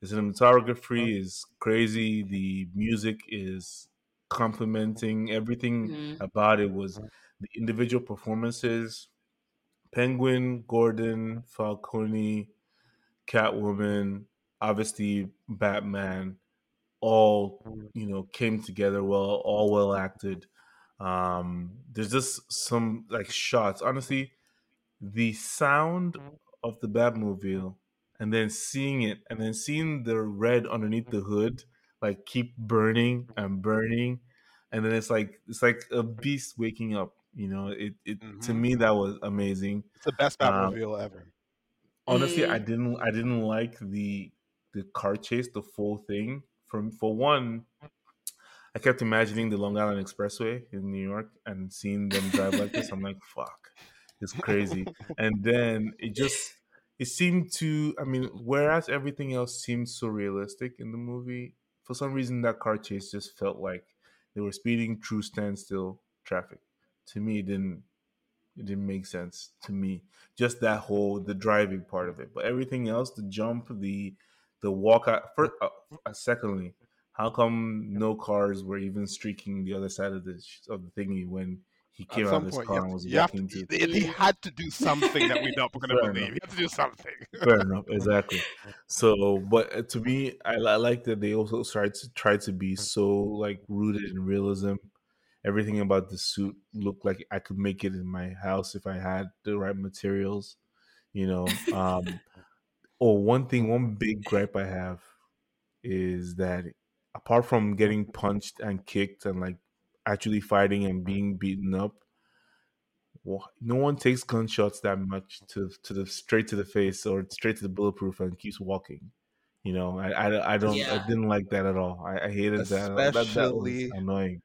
[0.10, 2.24] The cinematography is crazy.
[2.24, 3.88] The music is
[4.30, 6.18] complementing everything Mhm.
[6.20, 6.72] about it.
[6.72, 7.00] Was
[7.40, 9.10] the individual performances?
[9.92, 12.52] Penguin, Gordon, Falcone,
[13.28, 14.26] Catwoman,
[14.62, 16.40] obviously Batman
[17.02, 20.48] all you know came together well, all well acted.
[21.00, 23.82] Um, there's just some like shots.
[23.82, 24.34] Honestly,
[25.02, 26.18] the sound
[26.64, 27.78] of the Batmobile,
[28.20, 31.64] and then seeing it, and then seeing the red underneath the hood,
[32.02, 34.22] like keep burning and burning,
[34.72, 37.16] and then it's like it's like a beast waking up.
[37.34, 38.56] You know, it it to Mhm.
[38.56, 39.84] me that was amazing.
[39.96, 41.34] It's the best Um, Batmobile ever.
[42.08, 42.60] honestly i Mm.
[42.60, 44.32] didn't i didn't like the
[44.74, 47.66] the car chase the full thing from for one
[48.76, 52.74] i kept imagining the long island expressway in new york and seeing them drive like
[52.74, 53.70] this i'm like fuck
[54.22, 56.54] it's crazy and then it just
[57.00, 61.94] it seemed to i mean whereas everything else seemed so realistic in the movie for
[61.94, 63.96] some reason that car chase just felt like
[64.34, 66.60] they were speeding through standstill traffic.
[67.08, 67.84] To me it didn't
[68.58, 70.04] it didn't make sense to me
[70.36, 72.34] just that whole the driving part of it.
[72.34, 74.16] But everything else the jump the
[74.62, 75.70] the walk out first uh,
[76.06, 76.76] uh, secondly
[77.12, 81.28] how come no cars were even streaking the other side of the of the thingy
[81.28, 81.62] when
[81.96, 84.40] he came out of his point, car and was to, walking to, to he, had
[84.42, 86.18] to do something that we don't we're gonna believe.
[86.18, 86.34] enough.
[86.34, 87.14] He had to do something.
[87.42, 88.42] fair enough exactly
[88.88, 92.52] so but uh, to me I, I like that they also tried to try to
[92.52, 94.76] be so like rooted in realism
[95.46, 98.98] everything about the suit looked like i could make it in my house if i
[98.98, 100.58] had the right materials
[101.14, 102.04] you know um
[103.00, 105.00] oh one thing one big gripe i have
[105.82, 106.66] is that
[107.16, 109.56] apart from getting punched and kicked and like
[110.06, 111.96] actually fighting and being beaten up
[113.62, 117.56] no one takes gunshots that much to to the straight to the face or straight
[117.58, 119.02] to the bulletproof and keeps walking.
[119.64, 122.04] You know, I I, I don't I didn't like that at all.
[122.06, 122.96] I, I hated that.
[122.96, 124.42] That that was Especially annoying.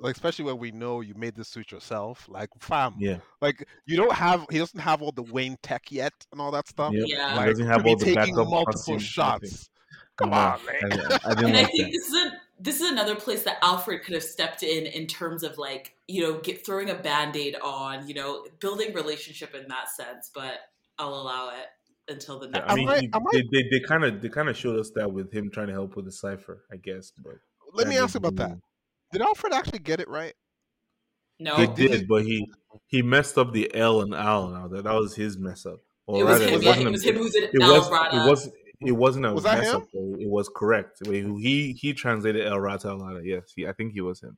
[0.00, 2.28] like especially when we know you made this suit yourself.
[2.28, 6.12] Like fam, Yeah, like you don't have he doesn't have all the Wayne tech yet
[6.30, 6.92] and all that stuff.
[6.94, 7.06] yep.
[7.08, 7.40] Yeah.
[7.40, 9.68] He doesn't have all the taking backup multiple shots.
[10.16, 10.92] Come on, man.
[11.24, 11.92] I didn't And I think that.
[11.92, 15.42] this is a this is another place that Alfred could have stepped in in terms
[15.42, 19.68] of like you know get throwing a band aid on you know building relationship in
[19.68, 20.30] that sense.
[20.34, 20.54] But
[20.98, 21.66] I'll allow it
[22.12, 22.72] until the Yeah, next.
[22.72, 24.90] I mean, I- he, I they they they kind of they kind of showed us
[24.96, 27.12] that with him trying to help with the cipher, I guess.
[27.22, 27.34] But
[27.74, 28.58] Let me ask you didn't about that.
[29.12, 30.34] Did Alfred actually get it right?
[31.38, 32.48] no, He did did, he- but he
[32.86, 34.48] he messed up the L and Al.
[34.48, 35.80] Now that that was his mess up.
[36.06, 36.54] Or it was rather, him.
[36.54, 38.12] it Yeah, wasn't it was him who's an it was Albrada.
[38.26, 38.50] it was
[38.80, 40.16] it wasn't a Was mess up though.
[40.18, 40.98] It was correct.
[41.06, 43.20] He he translated El Rata Alada.
[43.24, 44.36] Yes, he, I think he was him.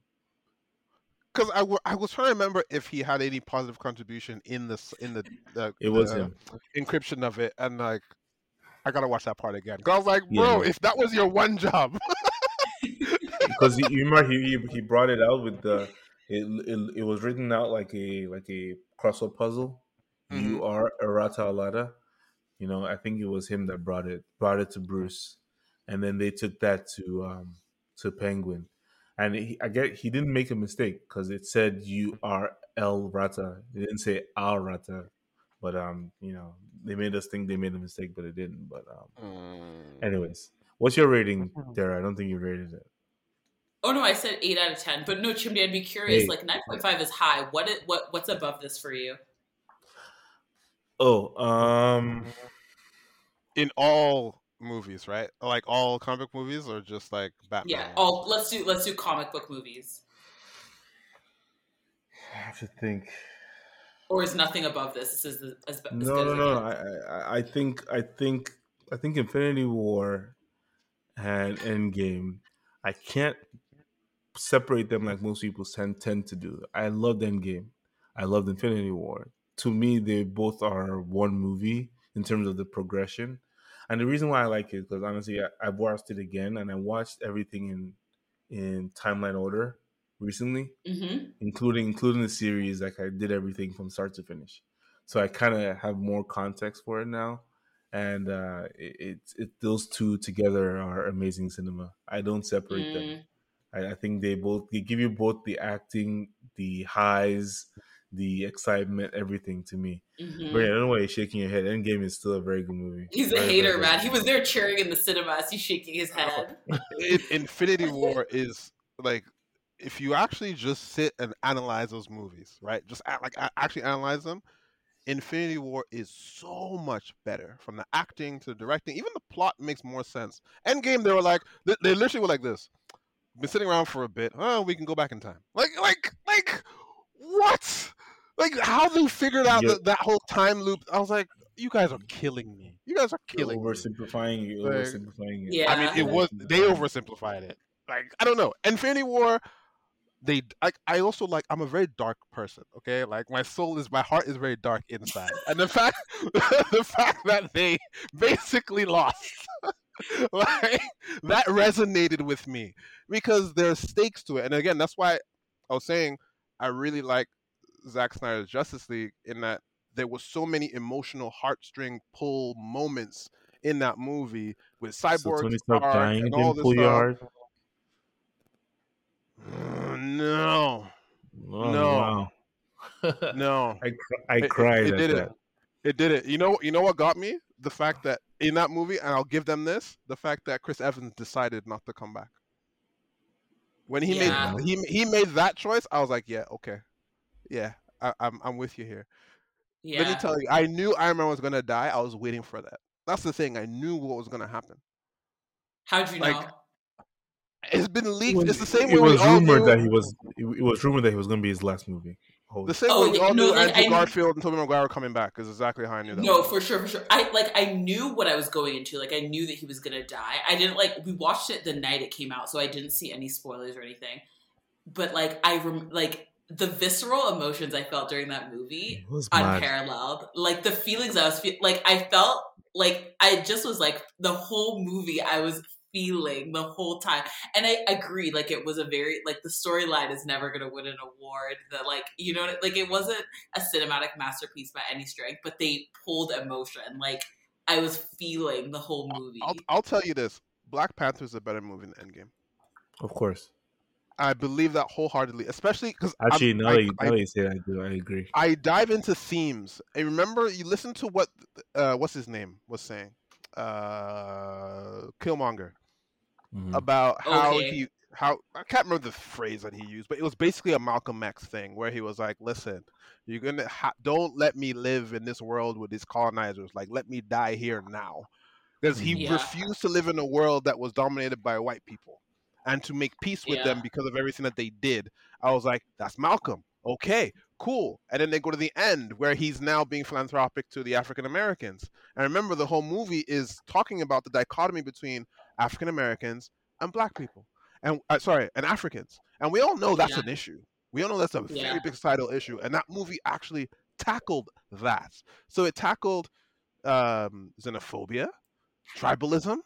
[1.35, 4.67] Because I, w- I was trying to remember if he had any positive contribution in
[4.67, 5.25] this in the,
[5.55, 6.35] the It was the him.
[6.77, 8.03] encryption of it, and like
[8.85, 9.79] I gotta watch that part again.
[9.83, 10.65] Cause I was like, Yeah, bro, no.
[10.65, 11.97] if that was your one job,
[12.83, 15.89] Because you remember he, he brought it out with the
[16.29, 19.83] it, it it was written out like a like a crossword puzzle.
[20.33, 20.49] Mm-hmm.
[20.49, 21.91] You are Arata Alada.
[22.59, 25.37] You know, I think it was him that brought it brought it to Bruce,
[25.87, 27.55] and then they took that to um
[27.99, 28.67] to Penguin,
[29.17, 33.09] and he, I get he didn't make a mistake because it said you are El
[33.11, 33.59] Rata.
[33.75, 35.05] It didn't say Al Rata,
[35.63, 36.55] but um you know
[36.85, 38.69] they made us think they made a mistake, but it didn't.
[38.69, 39.29] But um
[40.03, 41.99] anyways, what's your rating, Dera?
[41.99, 42.87] I don't think you rated it.
[43.85, 45.05] Oh no, I said eight out of ten.
[45.07, 46.25] But no, Chimdi, I'd be curious.
[46.25, 46.29] Eight.
[46.29, 47.47] Like nine point five is high.
[47.53, 49.15] What it what what's above this for you?
[51.01, 52.25] Oh, um,
[53.57, 55.31] in all movies, right?
[55.41, 57.79] Like all comic movies, or just like Batman?
[57.79, 57.87] Yeah.
[57.87, 57.95] ones?
[57.97, 60.03] Oh, let's do let's do comic book movies.
[62.35, 63.11] I have to think.
[64.09, 65.11] Or is nothing above this?
[65.11, 66.59] This is the, as, as No, good no, as no.
[66.59, 68.53] I, I, I think, I think,
[68.91, 70.35] I think Infinity War
[71.19, 72.39] and Endgame.
[72.85, 73.37] I can't
[74.37, 76.63] separate them like most people tend tend to do.
[76.75, 77.67] I loved Endgame.
[78.17, 79.29] I loved Infinity War.
[79.59, 83.41] To me, they both are one movie in terms of the progression.
[83.89, 86.71] And the reason why I like it because honestly, I, I've watched it again and
[86.71, 87.95] I watched everything in
[88.51, 89.79] in timeline order
[90.21, 91.31] recently Mm-hmm.
[91.41, 92.81] including including the series.
[92.83, 94.63] Like I did everything from start to finish,
[95.07, 97.43] so I kind of have more context for it now.
[97.93, 101.95] And uh, it, it, it those two together are amazing cinema.
[102.07, 103.05] I don't separate them.
[103.05, 103.25] Mm.
[103.73, 107.67] I, I think they both they give you both the acting, the highs,
[108.13, 110.03] the excitement, everything to me.
[110.21, 110.53] Mhm.
[110.53, 111.65] But yeah, I don't know why you're shaking your head.
[111.65, 113.09] Endgame is still a very good movie.
[113.13, 113.83] He's a Very, very hater, good.
[113.83, 114.01] man.
[114.01, 116.59] He was there cheering in the cinema as he's shaking his head.
[117.11, 119.25] In- Infinity War is like
[119.79, 122.85] if you actually just sit and analyze those movies, right?
[122.87, 124.43] Just a- like actually analyze them.
[125.07, 128.97] Infinity War is so much better from the acting to the directing.
[128.97, 130.41] Even the plot makes more sense.
[130.67, 132.71] Endgame, they were like they, they literally were like this.
[133.41, 134.33] Been sitting around for a bit.
[134.37, 135.41] Oh, we can go back in time.
[135.55, 136.65] Like like like
[137.15, 137.95] what?
[138.39, 139.71] Like how they figured out Yeah.
[139.71, 140.81] that, that whole time loop.
[140.93, 141.27] I was like,
[141.57, 142.77] you guys are killing me.
[142.87, 143.69] You guys are You're killing me.
[143.69, 144.49] oversimplifying.
[144.49, 145.55] You're Like, oversimplifying it.
[145.55, 145.73] Yeah.
[145.73, 147.59] I mean, it was they oversimplified it.
[147.89, 149.41] Like I don't know, Infinity War.
[150.21, 152.65] They like I also like I'm a very dark person.
[152.79, 155.97] Okay, like my soul is my heart is very dark inside, and the fact
[156.73, 157.79] the fact that they
[158.19, 159.17] basically lost.
[160.33, 160.81] like
[161.25, 162.73] that resonated with me
[163.09, 165.19] because there's stakes to it, and again, that's why
[165.71, 166.19] I was saying
[166.61, 167.27] I really like
[167.89, 169.61] Zack Snyder's Justice League in that
[169.95, 173.29] there was so many emotional heartstring pull moments
[173.63, 176.75] in that movie with So Cyborg Tony Stark arc dying and all didn't this pull
[176.75, 177.31] your stuff.
[177.31, 177.33] heart.
[179.51, 180.87] Mm, No,
[181.51, 181.99] Oh, No.
[181.99, 182.31] wow.
[183.35, 185.17] no, I cr- I It- it- cried it at didn't.
[185.17, 185.35] that.
[185.85, 186.25] it did it.
[186.27, 187.39] You know, you know what got me?
[187.61, 190.81] The fact that in that movie, and I'll give them this: the fact that Chris
[190.81, 192.29] Evans decided not to come back.
[193.87, 194.53] When he Yeah.
[194.55, 196.79] made he he made that choice, I was like, yeah, okay,
[197.51, 199.07] yeah, I, I'm I'm with you here.
[199.83, 200.01] Yeah.
[200.03, 201.89] Let me tell you, I knew Iron Man was gonna die.
[201.89, 202.81] I was waiting for that.
[203.07, 203.57] That's the thing.
[203.57, 204.77] I knew what was gonna happen.
[205.85, 206.47] How'd you like, know?
[207.73, 208.37] It's been leaked.
[208.37, 210.15] was, it's the same it way we was all rumored knew- that he was.
[210.37, 212.17] It, it was rumored that he was going to be his last movie.
[212.47, 214.57] Holy The same Oh, way we all no, knew like, Andrew I- Garfield and Tobey
[214.57, 216.25] Maguire were coming back is exactly how I knew that.
[216.25, 217.03] No, for sure, for sure.
[217.11, 218.99] I like I knew what I was going into.
[218.99, 220.37] Like I knew that he was gonna die.
[220.49, 223.13] I didn't like we watched it the night it came out, so I didn't see
[223.13, 224.21] any spoilers or anything.
[224.87, 229.29] But like I rem- like the visceral emotions I felt during that movie It was
[229.33, 229.57] mad.
[229.63, 230.29] unparalleled.
[230.35, 232.43] Like the feelings I was fe- like I felt
[232.75, 237.25] like I just was like the whole movie I was feeling the whole time.
[237.57, 240.69] And I agree like it was a very like the storyline is never going to
[240.69, 241.57] win an award.
[241.71, 243.25] That like you know like it wasn't
[243.57, 246.99] a cinematic masterpiece by any stretch, but they pulled emotion.
[247.01, 247.23] Like
[247.67, 249.41] I was feeling the whole movie.
[249.43, 250.41] I'll I'll tell you this:
[250.71, 252.29] Black Panther is a better movie than Endgame.
[253.01, 253.51] Of course.
[254.19, 257.43] I believe that wholeheartedly, especially because Actually, now I, you, I, now that you say
[257.43, 257.83] that, I do.
[257.83, 258.27] I agree.
[258.35, 259.81] I dive into themes.
[259.95, 261.29] And remember, you listen to what
[261.75, 263.13] uh, what's his name was saying,
[263.57, 265.73] uh, Killmonger,
[266.53, 266.75] Mhm.
[266.75, 267.69] about how Okay.
[267.69, 270.79] he how I can't remember the phrase that he used, but it was basically a
[270.79, 272.85] Malcolm X thing where he was like, "Listen,
[273.27, 276.71] you're gonna ha- don't let me live in this world with these colonizers.
[276.75, 278.25] Like, let me die here now."
[278.81, 279.29] Because he Yeah.
[279.29, 282.21] refused to live in a world that was dominated by white people
[282.67, 285.09] and to make peace with them because of everything that they did.
[285.43, 286.65] I was like, "That's Malcolm.
[286.85, 290.83] Okay, cool." And then they go to the end where he's now being philanthropic to
[290.83, 291.91] the African Americans.
[292.17, 295.27] And remember, the whole movie is talking about the dichotomy between
[295.59, 296.51] African Americans
[296.81, 297.47] and black people
[297.83, 300.21] and uh, sorry and africans and we all know that's Yeah.
[300.21, 300.61] an issue
[300.93, 301.63] we all know that's a Yeah.
[301.63, 305.13] very big societal issue and that movie actually tackled that
[305.49, 306.29] so it tackled
[306.85, 308.29] um, xenophobia
[308.97, 309.59] tribalism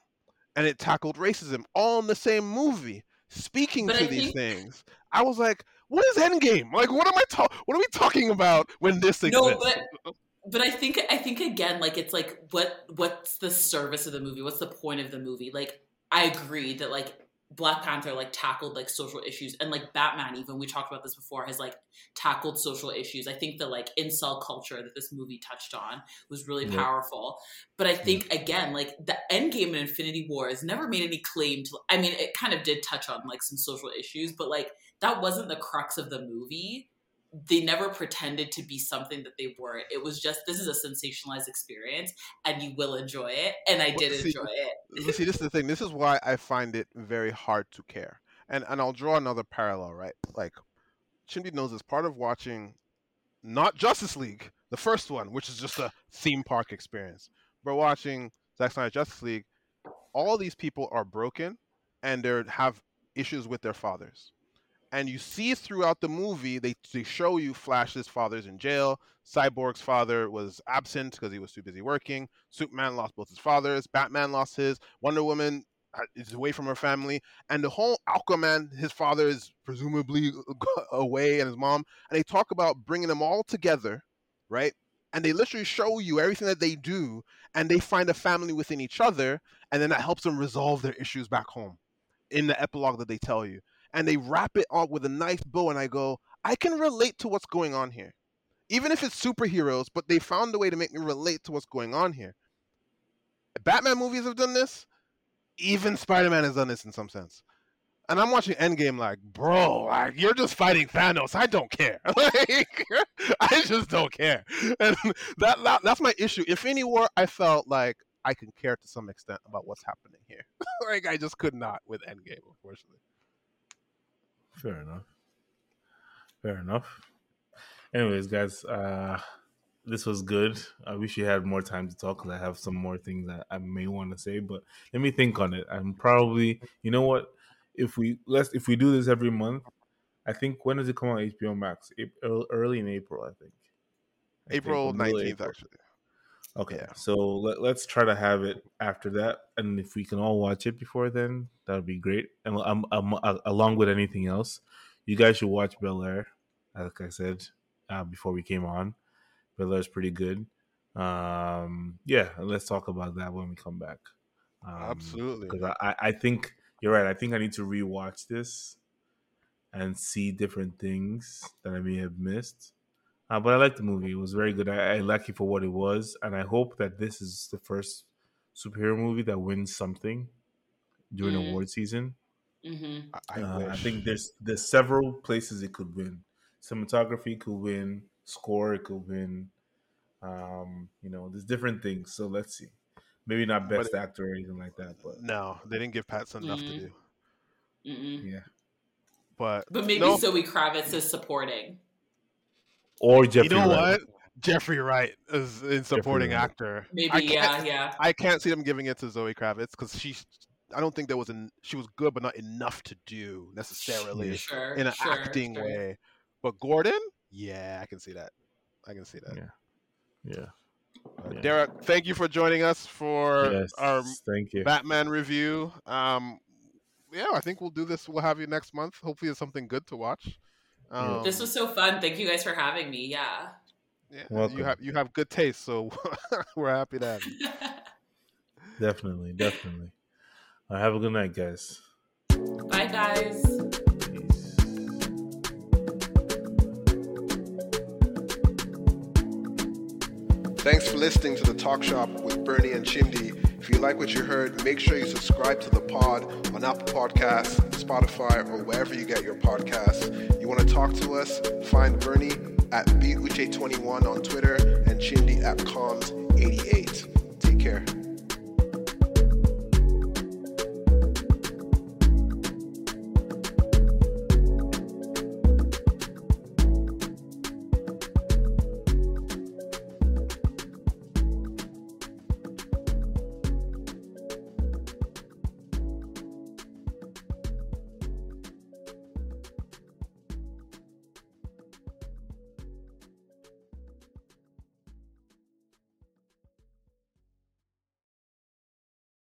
[0.57, 4.37] and it tackled racism all in the same movie speaking But to I these think-
[4.37, 7.87] things i was like what is endgame like what am i talking what are we
[7.93, 9.33] talking about when this exists?
[9.35, 10.15] no, but
[10.51, 14.19] but I think I think again, like it's like what what's the service of the
[14.19, 14.43] movie?
[14.43, 15.53] What's the point of the movie?
[15.55, 15.79] Like
[16.11, 17.17] I agree that like
[17.57, 21.15] Black Panther like tackled like social issues and like Batman even we talked about this
[21.15, 21.75] before has like
[22.15, 23.27] tackled social issues.
[23.27, 26.77] I think the like incel culture that this movie touched on was really Yeah.
[26.77, 27.39] powerful.
[27.77, 31.19] But I think again like the end game in Infinity War has never made any
[31.19, 34.49] claim to I mean it kind of did touch on like some social issues, but
[34.49, 36.89] like that wasn't the crux of the movie
[37.49, 39.87] they never pretended to be something that they weren't.
[39.91, 42.13] It was just this is a sensationalized experience,
[42.45, 43.55] and you will enjoy it.
[43.69, 45.15] And I Well, did see- enjoy it.
[45.15, 45.67] See, this is the thing.
[45.67, 48.21] This is why I find it very hard to care.
[48.49, 50.15] And and I'll draw another parallel, right?
[50.35, 50.55] Like
[51.29, 52.75] Chimdi knows as part of watching
[53.43, 57.31] not Justice League, the first one, which is just a theme park experience,
[57.65, 59.45] but watching Zack Snyder Justice League,
[60.13, 61.57] all these people are broken
[62.03, 62.83] and they have
[63.15, 64.33] issues with their fathers.
[64.93, 69.01] And you see throughout the movie, they, they show you Flash's father's in jail.
[69.27, 72.29] Cyborg's father was absent because he was too busy working.
[72.51, 73.87] Superman lost both his fathers.
[73.87, 74.79] Batman lost his.
[75.01, 75.65] Wonder Woman
[75.95, 77.23] uh, is away from her family.
[77.49, 80.31] And the whole Aquaman, his father is presumably
[80.93, 81.85] away and his mom.
[82.11, 84.03] And they talk about bringing them all together,
[84.51, 84.75] right?
[85.15, 87.23] And they literally show you everything that they do.
[87.55, 89.41] And they find a family within each other.
[89.71, 91.79] And then that helps them resolve their issues back home
[92.31, 93.61] in the epilogue that they tell you.
[93.93, 97.19] And they wrap it up with a nice bow, and I go, I can relate
[97.19, 98.15] to what's going on here,
[98.69, 99.87] even if it's superheroes.
[99.93, 102.35] But they found a way to make me relate to what's going on here.
[103.65, 104.87] Batman movies have done this.
[105.59, 107.43] Even Spider Man has done this in some sense.
[108.09, 111.35] And I'm watching Endgame like, bro, like you're just fighting Thanos.
[111.35, 112.01] I don't care.
[112.17, 112.85] like,
[113.41, 114.45] I just don't care.
[114.81, 114.97] And
[115.39, 116.45] that, that that's my issue.
[116.49, 120.45] Infinity War, I felt like I can care to some extent about what's happening here.
[120.89, 122.99] like I just could not with Endgame, unfortunately.
[124.55, 125.05] Fair enough.
[126.43, 127.01] Fair enough.
[127.95, 129.21] Anyways, guys, uh
[129.85, 130.61] this was good.
[130.87, 133.47] I wish you had more time to talk because I have some more things that
[133.51, 135.67] I may want to say, but let me think on it.
[135.71, 137.33] I'm probably, you know what?
[137.75, 139.65] If we let's if we do this every month,
[140.27, 141.91] I think when does it come on HBO Max?
[141.99, 143.53] April, early in April, I think.
[144.51, 145.71] I April nineteenth, actually.
[146.55, 146.93] Okay, yeah.
[146.95, 150.67] so let, let's try to have it after that, and if we can all watch
[150.67, 152.29] it before then, that would be great.
[152.45, 152.85] And I'm,
[153.47, 154.61] along with anything else,
[155.07, 156.27] you guys should watch Bel Air.
[156.79, 157.45] Like I said
[157.89, 158.95] uh, before we came on,
[159.57, 160.45] Bel Air is pretty good.
[160.95, 163.99] Um, yeah, let's talk about that when we come back.
[164.67, 167.07] Um, Absolutely, because I, I think you're right.
[167.07, 168.77] I think I need to rewatch this
[169.73, 172.73] and see different things that I may have missed.
[173.33, 174.11] Uh, but I like the movie.
[174.11, 174.69] It was very good.
[174.69, 177.59] I, I, like it for what it was, and I hope that this is the
[177.59, 178.05] first
[178.55, 180.29] superhero movie that wins something
[181.15, 181.49] during mm.
[181.49, 182.15] award season.
[182.63, 183.09] Mm-hmm.
[183.35, 186.19] I, uh, I, think there's there's several places it could win.
[186.63, 188.03] Cinematography could win.
[188.27, 189.49] Score it could win.
[190.21, 192.13] Um, you know, there's different things.
[192.13, 192.69] So let's see.
[193.27, 196.61] Maybe not best actor or anything like that, but no, they didn't give Pattinson enough
[196.61, 196.81] mm-hmm.
[196.81, 196.93] to do.
[197.87, 198.31] Mm-mm.
[198.31, 198.41] Yeah,
[199.39, 200.19] but but maybe no.
[200.19, 201.79] Zoe Kravitz is supporting
[203.03, 203.49] or Jeffrey.
[203.49, 204.01] You know Wright.
[204.01, 204.01] what?
[204.41, 206.87] Jeffrey Wright is in supporting actor.
[206.93, 207.95] Maybe yeah, yeah.
[208.01, 210.25] I can't see them giving it to Zoe Kravitz because she's.
[210.75, 211.51] I don't think there was an.
[211.63, 215.65] She was good, but not enough to do necessarily sure, in an sure, acting sure.
[215.65, 215.99] way.
[216.43, 216.99] But Gordon,
[217.31, 218.31] yeah, I can see that.
[218.89, 219.37] I can see that.
[219.37, 220.47] Yeah, yeah.
[221.19, 221.41] Uh, yeah.
[221.41, 224.65] Dera, thank you for joining us for yes, our thank you.
[224.65, 225.73] Batman review.
[225.87, 226.41] Um,
[227.13, 228.09] yeah, I think we'll do this.
[228.09, 228.97] We'll have you next month.
[229.03, 230.39] Hopefully, it's something good to watch.
[230.93, 232.01] Um, this was so fun.
[232.01, 233.07] Thank you guys for having me.
[233.07, 233.49] Yeah.
[234.11, 234.23] Yeah.
[234.29, 234.59] Welcome.
[234.59, 235.91] You have you have good taste, so
[236.57, 237.49] we're happy to have you.
[238.81, 239.91] definitely, definitely.
[240.69, 241.81] Right, have a good night, guys.
[242.29, 243.43] Bye, guys.
[250.59, 253.37] Thanks for listening to the Talk Shop with Bernie and Chimdi.
[253.59, 256.25] If you like what you heard, make sure you subscribe to the pod
[256.55, 260.41] on Apple Podcasts, Spotify, or wherever you get your podcasts.
[260.41, 261.41] You want to talk to us?
[261.69, 262.33] Find Bernie
[262.73, 267.41] at BUche21 on Twitter and Chimdi at Comms88.
[267.41, 267.85] Take care.